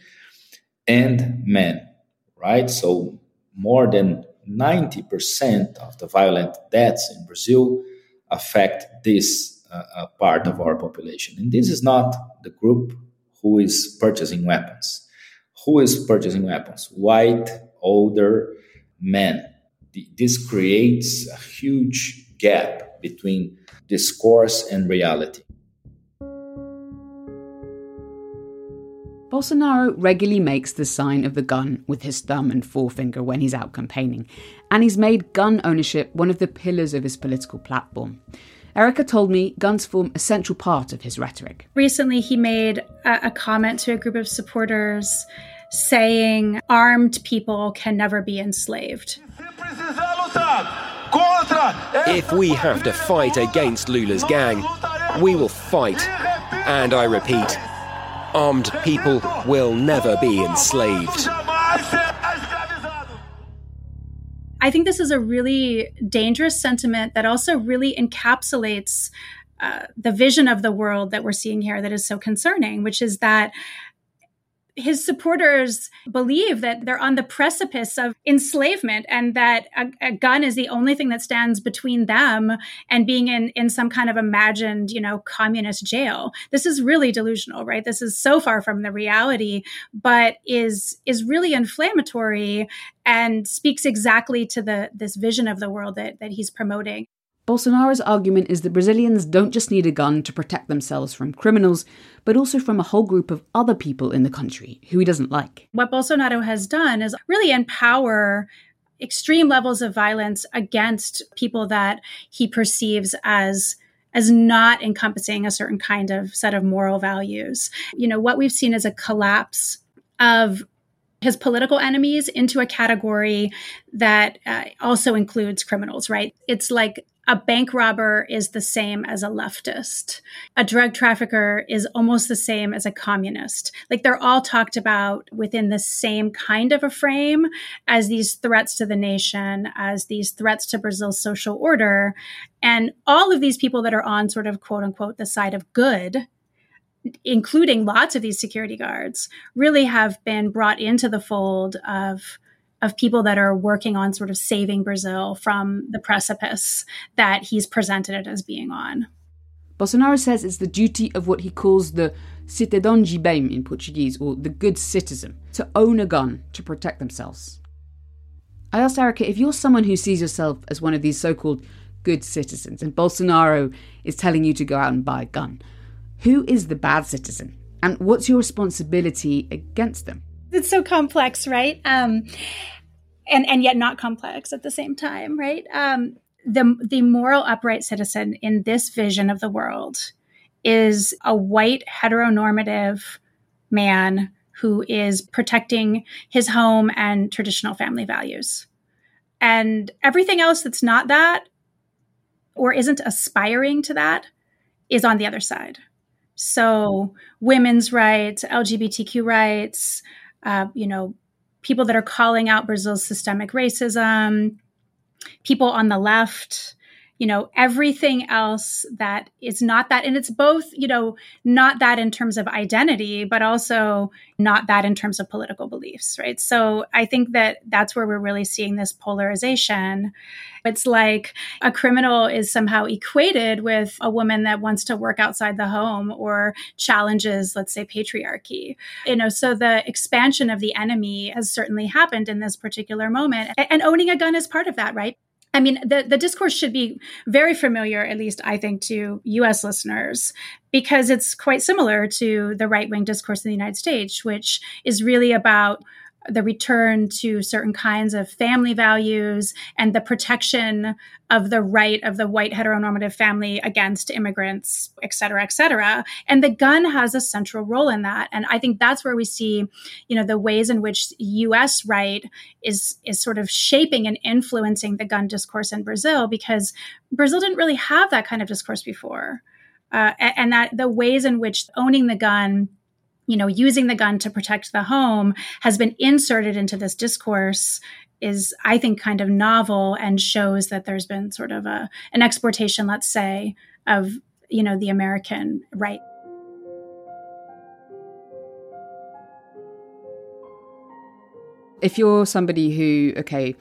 and 0.88 1.44
men, 1.46 1.88
right? 2.36 2.70
So 2.70 3.20
more 3.56 3.90
than 3.90 4.26
90% 4.50 5.78
of 5.78 5.98
the 5.98 6.08
violent 6.08 6.56
deaths 6.72 7.14
in 7.16 7.26
Brazil 7.26 7.84
affect 8.32 8.86
this 9.04 9.66
uh, 9.72 9.84
uh, 9.96 10.08
part 10.20 10.48
of 10.48 10.60
our 10.60 10.76
population. 10.76 11.36
And 11.38 11.52
this 11.52 11.70
is 11.70 11.84
not 11.84 12.16
the 12.44 12.50
group 12.50 12.94
who 13.42 13.60
is 13.60 13.98
purchasing 14.00 14.46
weapons. 14.46 15.08
Who 15.66 15.80
is 15.80 16.04
purchasing 16.06 16.44
weapons? 16.44 16.90
White, 16.92 17.50
older 17.82 18.54
men. 19.00 19.46
This 20.18 20.46
creates 20.48 21.30
a 21.30 21.38
huge 21.38 22.38
gap 22.38 23.02
between 23.02 23.58
discourse 23.88 24.68
and 24.72 24.90
reality. 24.90 25.44
Bolsonaro 29.30 29.94
regularly 29.98 30.40
makes 30.40 30.74
the 30.74 30.86
sign 30.86 31.26
of 31.26 31.34
the 31.34 31.42
gun 31.42 31.84
with 31.88 32.04
his 32.04 32.22
thumb 32.22 32.52
and 32.52 32.66
forefinger 32.66 33.22
when 33.22 33.42
he's 33.42 33.54
out 33.54 33.74
campaigning, 33.74 34.28
and 34.72 34.82
he's 34.82 34.98
made 34.98 35.34
gun 35.34 35.60
ownership 35.64 36.10
one 36.16 36.30
of 36.30 36.40
the 36.40 36.48
pillars 36.48 36.94
of 36.94 37.04
his 37.04 37.18
political 37.18 37.60
platform. 37.60 38.22
Erika 38.76 39.04
told 39.04 39.32
me 39.32 39.56
guns 39.58 39.86
form 39.86 40.12
a 40.16 40.20
central 40.20 40.56
part 40.56 40.94
of 40.94 41.02
his 41.02 41.18
rhetoric. 41.18 41.68
Recently, 41.76 42.22
he 42.22 42.38
made 42.38 42.80
a, 43.06 43.28
a 43.28 43.32
comment 43.32 43.80
to 43.82 43.94
a 43.94 43.98
group 43.98 44.16
of 44.16 44.28
supporters 44.28 45.26
saying 45.69 46.62
armed 46.69 47.19
people 47.23 47.71
can 47.71 47.97
never 47.97 48.21
be 48.21 48.39
enslaved. 48.39 49.19
If 52.08 52.32
we 52.32 52.49
have 52.49 52.84
to 52.84 52.93
fight 52.93 53.38
against 53.38 53.89
Lula's 53.89 54.23
gang, 54.23 54.63
we 55.21 55.36
will 55.36 55.49
fight. 55.49 56.08
And 56.67 56.93
I 56.93 57.04
repeat, 57.04 57.58
armed 58.34 58.71
people 58.84 59.21
will 59.45 59.73
never 59.73 60.17
be 60.17 60.43
enslaved. 60.43 61.28
I 64.62 64.71
think 64.71 64.86
this 64.86 64.99
is 64.99 65.12
a 65.12 65.19
really 65.19 65.91
dangerous 66.10 66.60
sentiment 66.60 67.13
that 67.13 67.25
also 67.25 67.58
really 67.58 67.95
encapsulates 67.95 69.12
uh, 69.60 69.86
the 69.95 70.12
vision 70.12 70.47
of 70.47 70.62
the 70.63 70.71
world 70.71 71.12
that 71.12 71.23
we're 71.23 71.32
seeing 71.32 71.62
here 71.62 71.82
that 71.82 71.91
is 71.91 72.06
so 72.06 72.17
concerning, 72.17 72.84
which 72.84 73.01
is 73.01 73.19
that 73.19 73.54
his 74.76 75.06
supporters 75.06 75.90
believe 76.12 76.62
that 76.62 76.86
they're 76.86 77.00
on 77.00 77.16
the 77.16 77.24
precipice 77.24 77.98
of 77.98 78.14
enslavement 78.26 79.06
and 79.08 79.34
that 79.34 79.68
a, 79.76 79.86
a, 80.02 80.12
gun 80.12 80.44
is 80.44 80.56
the 80.56 80.68
only 80.68 80.96
thing 80.96 81.10
that 81.10 81.22
stands 81.22 81.60
between 81.60 82.08
them 82.08 82.52
and 82.90 83.08
being 83.08 83.30
in, 83.30 83.50
in 83.50 83.70
some 83.70 83.90
kind 83.90 84.10
of 84.10 84.18
imagined, 84.18 84.92
you 84.92 85.00
know, 85.00 85.20
communist 85.20 85.86
jail. 85.86 86.32
This 86.52 86.66
is 86.66 86.82
really 86.82 87.12
delusional, 87.12 87.64
right? 87.64 87.86
This 87.86 88.02
is 88.02 88.18
so 88.18 88.40
far 88.40 88.62
from 88.62 88.82
the 88.82 88.92
reality, 88.92 89.64
but 89.94 90.38
is 90.46 90.98
is 91.06 91.24
really 91.24 91.54
inflammatory 91.54 92.68
and 93.06 93.48
speaks 93.48 93.86
exactly 93.86 94.46
to 94.48 94.62
the 94.62 94.90
this 94.94 95.16
vision 95.16 95.48
of 95.48 95.60
the 95.60 95.70
world 95.70 95.96
that, 95.96 96.20
that 96.20 96.32
he's 96.32 96.50
promoting. 96.50 97.08
Bolsonaro's 97.48 98.02
argument 98.02 98.48
is 98.50 98.62
that 98.62 98.74
Brazilians 98.74 99.24
don't 99.24 99.52
just 99.52 99.70
need 99.70 99.86
a 99.86 99.92
gun 99.92 100.24
to 100.24 100.34
protect 100.34 100.68
themselves 100.68 101.14
from 101.14 101.32
criminals, 101.32 101.86
but 102.24 102.36
also 102.36 102.58
from 102.58 102.80
a 102.80 102.84
whole 102.84 103.04
group 103.04 103.30
of 103.30 103.44
other 103.54 103.76
people 103.76 104.12
in 104.12 104.24
the 104.24 104.32
country 104.32 104.82
who 104.90 104.98
he 104.98 105.06
doesn't 105.06 105.32
like. 105.32 105.68
What 105.72 105.92
Bolsonaro 105.92 106.44
has 106.44 106.66
done 106.66 107.04
is 107.04 107.16
really 107.28 107.52
empower 107.52 108.50
extreme 109.00 109.48
levels 109.48 109.82
of 109.82 109.94
violence 109.94 110.46
against 110.54 111.22
people 111.36 111.68
that 111.68 112.02
he 112.30 112.48
perceives 112.48 113.14
as 113.24 113.76
as 114.14 114.32
not 114.32 114.82
encompassing 114.82 115.46
a 115.46 115.52
certain 115.52 115.78
kind 115.78 116.10
of 116.10 116.34
set 116.34 116.54
of 116.54 116.64
moral 116.64 117.00
values. 117.00 117.70
You 117.94 118.08
know, 118.08 118.18
what 118.18 118.38
we've 118.38 118.52
seen 118.52 118.74
is 118.74 118.86
a 118.86 118.92
collapse 118.92 119.80
of 120.22 120.64
his 121.20 121.36
political 121.36 121.80
enemies 121.80 122.30
into 122.30 122.62
a 122.62 122.66
category 122.66 123.52
that 123.92 124.40
uh, 124.46 124.66
also 124.80 125.16
includes 125.16 125.66
criminals, 125.66 126.10
right? 126.10 126.34
It's 126.48 126.72
like 126.72 127.06
a 127.28 127.36
bank 127.36 127.74
robber 127.74 128.26
is 128.30 128.50
the 128.50 128.62
same 128.62 129.04
as 129.06 129.24
a 129.24 129.28
leftist. 129.28 130.22
A 130.56 130.64
drug 130.64 130.94
trafficker 130.94 131.66
is 131.68 131.88
almost 131.96 132.28
the 132.28 132.36
same 132.36 132.74
as 132.74 132.86
a 132.86 132.92
communist. 132.92 133.72
Like 133.90 134.04
they're 134.04 134.22
all 134.22 134.42
talked 134.42 134.78
about 134.78 135.28
within 135.32 135.70
the 135.70 135.80
same 135.80 136.32
kind 136.32 136.72
of 136.72 136.84
a 136.84 136.90
frame 136.90 137.48
as 137.88 138.08
these 138.08 138.36
threats 138.36 138.76
to 138.78 138.86
the 138.86 138.96
nation, 138.96 139.70
as 139.76 140.06
these 140.06 140.32
threats 140.32 140.68
to 140.68 140.78
Brazil's 140.78 141.22
social 141.22 141.58
order. 141.58 142.14
And 142.62 142.92
all 143.08 143.32
of 143.32 143.42
these 143.42 143.58
people 143.58 143.82
that 143.84 143.94
are 143.94 144.04
on 144.04 144.30
sort 144.30 144.48
of 144.48 144.60
quote 144.60 144.84
unquote 144.84 145.18
the 145.18 145.26
side 145.26 145.54
of 145.54 145.72
good 145.74 146.28
including 147.24 147.86
lots 147.86 148.16
of 148.16 148.24
these 148.24 148.40
security 148.40 148.76
guards, 148.76 149.30
really 149.54 149.86
have 149.86 150.18
been 150.26 150.50
brought 150.50 150.80
into 150.80 151.08
the 151.08 151.20
fold 151.20 151.76
of 151.88 152.40
of 152.82 152.98
people 152.98 153.24
that 153.24 153.38
are 153.38 153.56
working 153.56 153.96
on 153.96 154.14
sort 154.14 154.30
of 154.30 154.38
saving 154.38 154.84
Brazil 154.84 155.36
from 155.36 155.88
the 155.90 156.00
precipice 156.00 156.86
that 157.16 157.44
he's 157.44 157.66
presented 157.68 158.16
it 158.16 158.28
as 158.28 158.42
being 158.42 158.72
on. 158.72 159.08
Bolsonaro 159.80 160.18
says 160.18 160.44
it's 160.44 160.58
the 160.58 160.68
duty 160.68 161.12
of 161.14 161.28
what 161.28 161.42
he 161.42 161.50
calls 161.50 161.94
the 161.94 162.14
cidadão 162.46 163.06
de 163.06 163.18
bem 163.18 163.50
in 163.50 163.64
Portuguese, 163.64 164.18
or 164.22 164.36
the 164.36 164.50
good 164.50 164.78
citizen, 164.78 165.38
to 165.54 165.68
own 165.76 166.00
a 166.00 166.06
gun 166.06 166.44
to 166.54 166.64
protect 166.64 167.00
themselves. 167.00 167.60
I 168.72 168.80
asked 168.80 168.98
Erika 168.98 169.30
if 169.30 169.38
you're 169.38 169.54
someone 169.54 169.84
who 169.84 169.96
sees 169.96 170.22
yourself 170.22 170.60
as 170.68 170.82
one 170.82 170.94
of 170.94 171.02
these 171.02 171.20
so 171.20 171.34
called 171.34 171.66
good 172.04 172.24
citizens, 172.24 172.82
and 172.82 172.96
Bolsonaro 172.96 173.74
is 174.04 174.16
telling 174.16 174.44
you 174.44 174.54
to 174.54 174.66
go 174.66 174.78
out 174.78 174.94
and 174.94 175.04
buy 175.04 175.24
a 175.24 175.26
gun, 175.26 175.62
who 176.20 176.46
is 176.48 176.68
the 176.68 176.76
bad 176.76 177.06
citizen? 177.06 177.58
And 177.84 178.00
what's 178.00 178.30
your 178.30 178.38
responsibility 178.38 179.48
against 179.52 180.06
them? 180.06 180.24
It's 180.56 180.70
so 180.70 180.82
complex, 180.82 181.48
right? 181.48 181.82
Um, 181.84 182.24
and 183.28 183.48
and 183.48 183.62
yet 183.62 183.76
not 183.76 183.98
complex 183.98 184.54
at 184.54 184.63
the 184.63 184.72
same 184.72 184.96
time, 184.96 185.38
right? 185.38 185.65
Um, 185.74 186.15
the 186.46 186.78
the 186.82 187.02
moral 187.02 187.44
upright 187.44 187.84
citizen 187.84 188.36
in 188.36 188.63
this 188.63 188.89
vision 188.89 189.30
of 189.30 189.41
the 189.41 189.50
world 189.50 190.13
is 190.63 191.13
a 191.26 191.36
white 191.36 191.84
heteronormative 191.91 193.04
man 193.70 194.32
who 194.62 194.86
is 194.88 195.22
protecting 195.22 196.06
his 196.30 196.50
home 196.50 196.89
and 196.96 197.32
traditional 197.32 197.74
family 197.74 198.06
values. 198.06 198.68
And 199.41 199.91
everything 200.02 200.39
else 200.39 200.62
that's 200.62 200.82
not 200.82 201.10
that 201.10 201.50
or 202.56 202.72
isn't 202.72 203.02
aspiring 203.06 203.82
to 203.84 203.94
that 203.94 204.28
is 204.89 205.04
on 205.04 205.18
the 205.18 205.26
other 205.26 205.41
side. 205.41 205.80
So, 206.36 207.13
women's 207.39 207.91
rights, 207.94 208.44
LGBTQ 208.44 209.26
rights, 209.26 210.02
uh, 210.46 210.68
you 210.74 210.88
know, 210.88 211.14
people 211.62 211.86
that 211.86 211.96
are 211.96 212.02
calling 212.02 212.48
out 212.48 212.68
Brazil's 212.68 213.04
systemic 213.04 213.52
racism, 213.52 214.58
people 215.44 215.68
on 215.68 215.90
the 215.90 215.98
left, 215.98 216.76
you 217.17 217.28
know, 217.28 217.49
everything 217.56 218.30
else 218.30 218.86
that 218.97 219.30
is 219.41 219.62
not 219.62 219.89
that. 219.89 220.04
And 220.04 220.17
it's 220.17 220.30
both, 220.30 220.65
you 220.73 220.88
know, 220.88 221.15
not 221.45 221.80
that 221.80 221.97
in 221.97 222.12
terms 222.12 222.38
of 222.38 222.47
identity, 222.47 223.23
but 223.23 223.41
also 223.41 224.12
not 224.38 224.67
that 224.67 224.84
in 224.84 224.95
terms 224.95 225.19
of 225.19 225.30
political 225.30 225.67
beliefs, 225.67 226.19
right? 226.19 226.39
So 226.41 226.86
I 226.93 227.06
think 227.06 227.32
that 227.32 227.60
that's 227.67 227.95
where 227.95 228.06
we're 228.06 228.19
really 228.19 228.43
seeing 228.43 228.75
this 228.75 228.91
polarization. 228.91 230.12
It's 230.65 230.86
like 230.86 231.34
a 231.62 231.71
criminal 231.71 232.25
is 232.25 232.51
somehow 232.51 232.86
equated 232.86 233.62
with 233.62 233.97
a 234.01 234.10
woman 234.10 234.43
that 234.43 234.60
wants 234.60 234.84
to 234.86 234.97
work 234.97 235.19
outside 235.19 235.56
the 235.56 235.69
home 235.69 236.12
or 236.12 236.54
challenges, 236.75 237.56
let's 237.56 237.73
say, 237.73 237.86
patriarchy. 237.86 238.75
You 239.06 239.15
know, 239.15 239.30
so 239.30 239.54
the 239.54 239.88
expansion 239.88 240.49
of 240.49 240.60
the 240.60 240.75
enemy 240.75 241.30
has 241.30 241.49
certainly 241.49 241.86
happened 241.86 242.28
in 242.28 242.39
this 242.39 242.58
particular 242.58 243.10
moment. 243.10 243.51
And 243.58 243.82
owning 243.82 244.10
a 244.10 244.17
gun 244.17 244.36
is 244.36 244.47
part 244.47 244.67
of 244.67 244.75
that, 244.75 244.95
right? 244.95 245.17
I 245.56 245.62
mean, 245.62 245.80
the, 245.88 246.04
the 246.06 246.18
discourse 246.18 246.54
should 246.54 246.74
be 246.74 247.00
very 247.28 247.54
familiar, 247.54 248.06
at 248.06 248.18
least 248.18 248.41
I 248.44 248.58
think, 248.58 248.82
to 248.84 249.22
US 249.24 249.63
listeners, 249.63 250.34
because 250.70 251.10
it's 251.10 251.34
quite 251.34 251.63
similar 251.63 252.08
to 252.08 252.56
the 252.56 252.68
right 252.68 252.89
wing 252.89 253.06
discourse 253.06 253.46
in 253.46 253.50
the 253.50 253.56
United 253.56 253.78
States, 253.78 254.26
which 254.26 254.60
is 254.84 255.02
really 255.02 255.32
about 255.32 255.82
the 256.30 256.44
return 256.44 257.10
to 257.10 257.42
certain 257.42 257.74
kinds 257.74 258.14
of 258.14 258.30
family 258.30 258.74
values 258.74 259.54
and 259.78 259.94
the 259.94 260.02
protection 260.02 260.96
of 261.30 261.50
the 261.50 261.62
right 261.62 262.04
of 262.04 262.18
the 262.18 262.28
white 262.28 262.52
heteronormative 262.52 263.14
family 263.14 263.60
against 263.60 264.12
immigrants, 264.12 264.92
et 265.02 265.14
cetera, 265.14 265.42
et 265.42 265.52
cetera. 265.52 266.04
And 266.28 266.44
the 266.44 266.50
gun 266.50 266.92
has 266.92 267.16
a 267.16 267.22
central 267.22 267.64
role 267.64 267.90
in 267.90 268.04
that. 268.04 268.30
And 268.32 268.46
I 268.50 268.60
think 268.60 268.80
that's 268.80 269.04
where 269.04 269.16
we 269.16 269.26
see, 269.26 269.66
you 270.08 270.16
know, 270.16 270.26
the 270.26 270.38
ways 270.38 270.70
in 270.70 270.82
which 270.82 271.14
US 271.18 271.86
right 271.86 272.24
is 272.64 272.98
is 273.04 273.22
sort 273.22 273.38
of 273.38 273.50
shaping 273.50 274.08
and 274.08 274.20
influencing 274.24 274.98
the 274.98 275.06
gun 275.06 275.28
discourse 275.28 275.72
in 275.72 275.84
Brazil 275.84 276.28
because 276.28 276.74
Brazil 277.12 277.40
didn't 277.40 277.58
really 277.58 277.76
have 277.76 278.12
that 278.12 278.28
kind 278.28 278.42
of 278.42 278.48
discourse 278.48 278.84
before. 278.84 279.42
Uh, 279.92 280.12
and 280.20 280.52
that 280.52 280.76
the 280.76 280.90
ways 280.90 281.26
in 281.26 281.40
which 281.40 281.68
owning 281.78 282.08
the 282.08 282.16
gun 282.16 282.68
you 283.28 283.38
know, 283.38 283.48
using 283.48 283.88
the 283.88 283.96
gun 283.96 284.20
to 284.20 284.30
protect 284.30 284.72
the 284.72 284.84
home 284.84 285.34
has 285.62 285.78
been 285.78 285.96
inserted 286.00 286.56
into 286.56 286.78
this 286.78 286.96
discourse 286.96 287.82
is, 288.22 288.54
I 288.64 288.78
think, 288.78 289.00
kind 289.00 289.22
of 289.22 289.30
novel 289.30 289.96
and 289.96 290.22
shows 290.22 290.68
that 290.68 290.86
there's 290.86 291.06
been 291.06 291.32
sort 291.32 291.52
of 291.52 291.66
a 291.66 291.90
an 292.14 292.22
exportation, 292.22 292.88
let's 292.88 293.08
say, 293.08 293.56
of 293.88 294.12
you 294.50 294.64
know 294.64 294.78
the 294.78 294.90
American 294.90 295.64
right. 295.74 296.00
If 301.82 301.98
you're 301.98 302.26
somebody 302.26 302.76
who, 302.76 303.14
okay, 303.20 303.56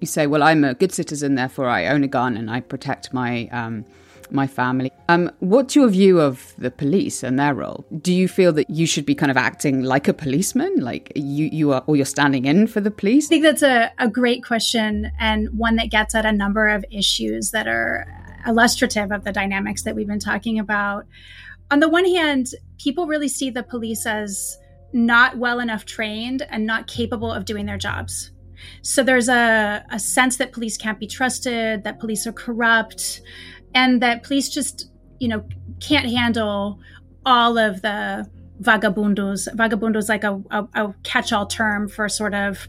You 0.00 0.06
say, 0.06 0.26
well, 0.26 0.42
I'm 0.42 0.62
a 0.62 0.74
good 0.74 0.92
citizen, 0.92 1.36
therefore 1.36 1.68
I 1.68 1.86
own 1.86 2.04
a 2.04 2.08
gun 2.08 2.36
and 2.36 2.50
I 2.50 2.60
protect 2.60 3.12
my 3.14 3.48
um, 3.50 3.84
my 4.30 4.46
family. 4.46 4.90
Um, 5.08 5.30
what's 5.40 5.76
your 5.76 5.88
view 5.88 6.20
of 6.20 6.54
the 6.58 6.70
police 6.70 7.22
and 7.22 7.38
their 7.38 7.54
role? 7.54 7.84
Do 8.00 8.12
you 8.12 8.28
feel 8.28 8.52
that 8.54 8.68
you 8.70 8.86
should 8.86 9.06
be 9.06 9.14
kind 9.14 9.30
of 9.30 9.36
acting 9.36 9.82
like 9.82 10.08
a 10.08 10.14
policeman, 10.14 10.76
like 10.76 11.12
you 11.14 11.48
you 11.52 11.72
are, 11.72 11.82
or 11.86 11.96
you're 11.96 12.04
standing 12.04 12.44
in 12.44 12.66
for 12.66 12.80
the 12.80 12.90
police? 12.90 13.26
I 13.26 13.28
think 13.28 13.42
that's 13.44 13.62
a, 13.62 13.92
a 13.98 14.08
great 14.08 14.44
question 14.44 15.10
and 15.18 15.48
one 15.56 15.76
that 15.76 15.90
gets 15.90 16.14
at 16.14 16.26
a 16.26 16.32
number 16.32 16.68
of 16.68 16.84
issues 16.90 17.50
that 17.50 17.66
are 17.66 18.06
illustrative 18.46 19.10
of 19.12 19.24
the 19.24 19.32
dynamics 19.32 19.82
that 19.82 19.94
we've 19.94 20.06
been 20.06 20.18
talking 20.20 20.58
about. 20.58 21.04
On 21.70 21.80
the 21.80 21.88
one 21.88 22.04
hand, 22.04 22.48
people 22.78 23.06
really 23.06 23.28
see 23.28 23.50
the 23.50 23.62
police 23.62 24.06
as 24.06 24.56
not 24.92 25.36
well 25.36 25.58
enough 25.60 25.84
trained 25.84 26.46
and 26.48 26.64
not 26.64 26.86
capable 26.86 27.32
of 27.32 27.44
doing 27.44 27.66
their 27.66 27.78
jobs. 27.78 28.30
So 28.82 29.02
there's 29.02 29.28
a, 29.28 29.84
a 29.90 29.98
sense 29.98 30.36
that 30.36 30.52
police 30.52 30.76
can't 30.76 30.98
be 30.98 31.06
trusted, 31.06 31.84
that 31.84 31.98
police 31.98 32.26
are 32.26 32.32
corrupt, 32.32 33.20
and 33.76 34.02
that 34.02 34.22
police 34.22 34.48
just, 34.48 34.90
you 35.20 35.28
know, 35.28 35.44
can't 35.80 36.08
handle 36.08 36.80
all 37.26 37.58
of 37.58 37.82
the 37.82 38.28
vagabundos. 38.62 39.54
Vagabundos 39.54 40.08
like 40.08 40.24
a, 40.24 40.42
a, 40.50 40.86
a 40.86 40.94
catch-all 41.02 41.46
term 41.46 41.86
for 41.86 42.08
sort 42.08 42.34
of 42.34 42.66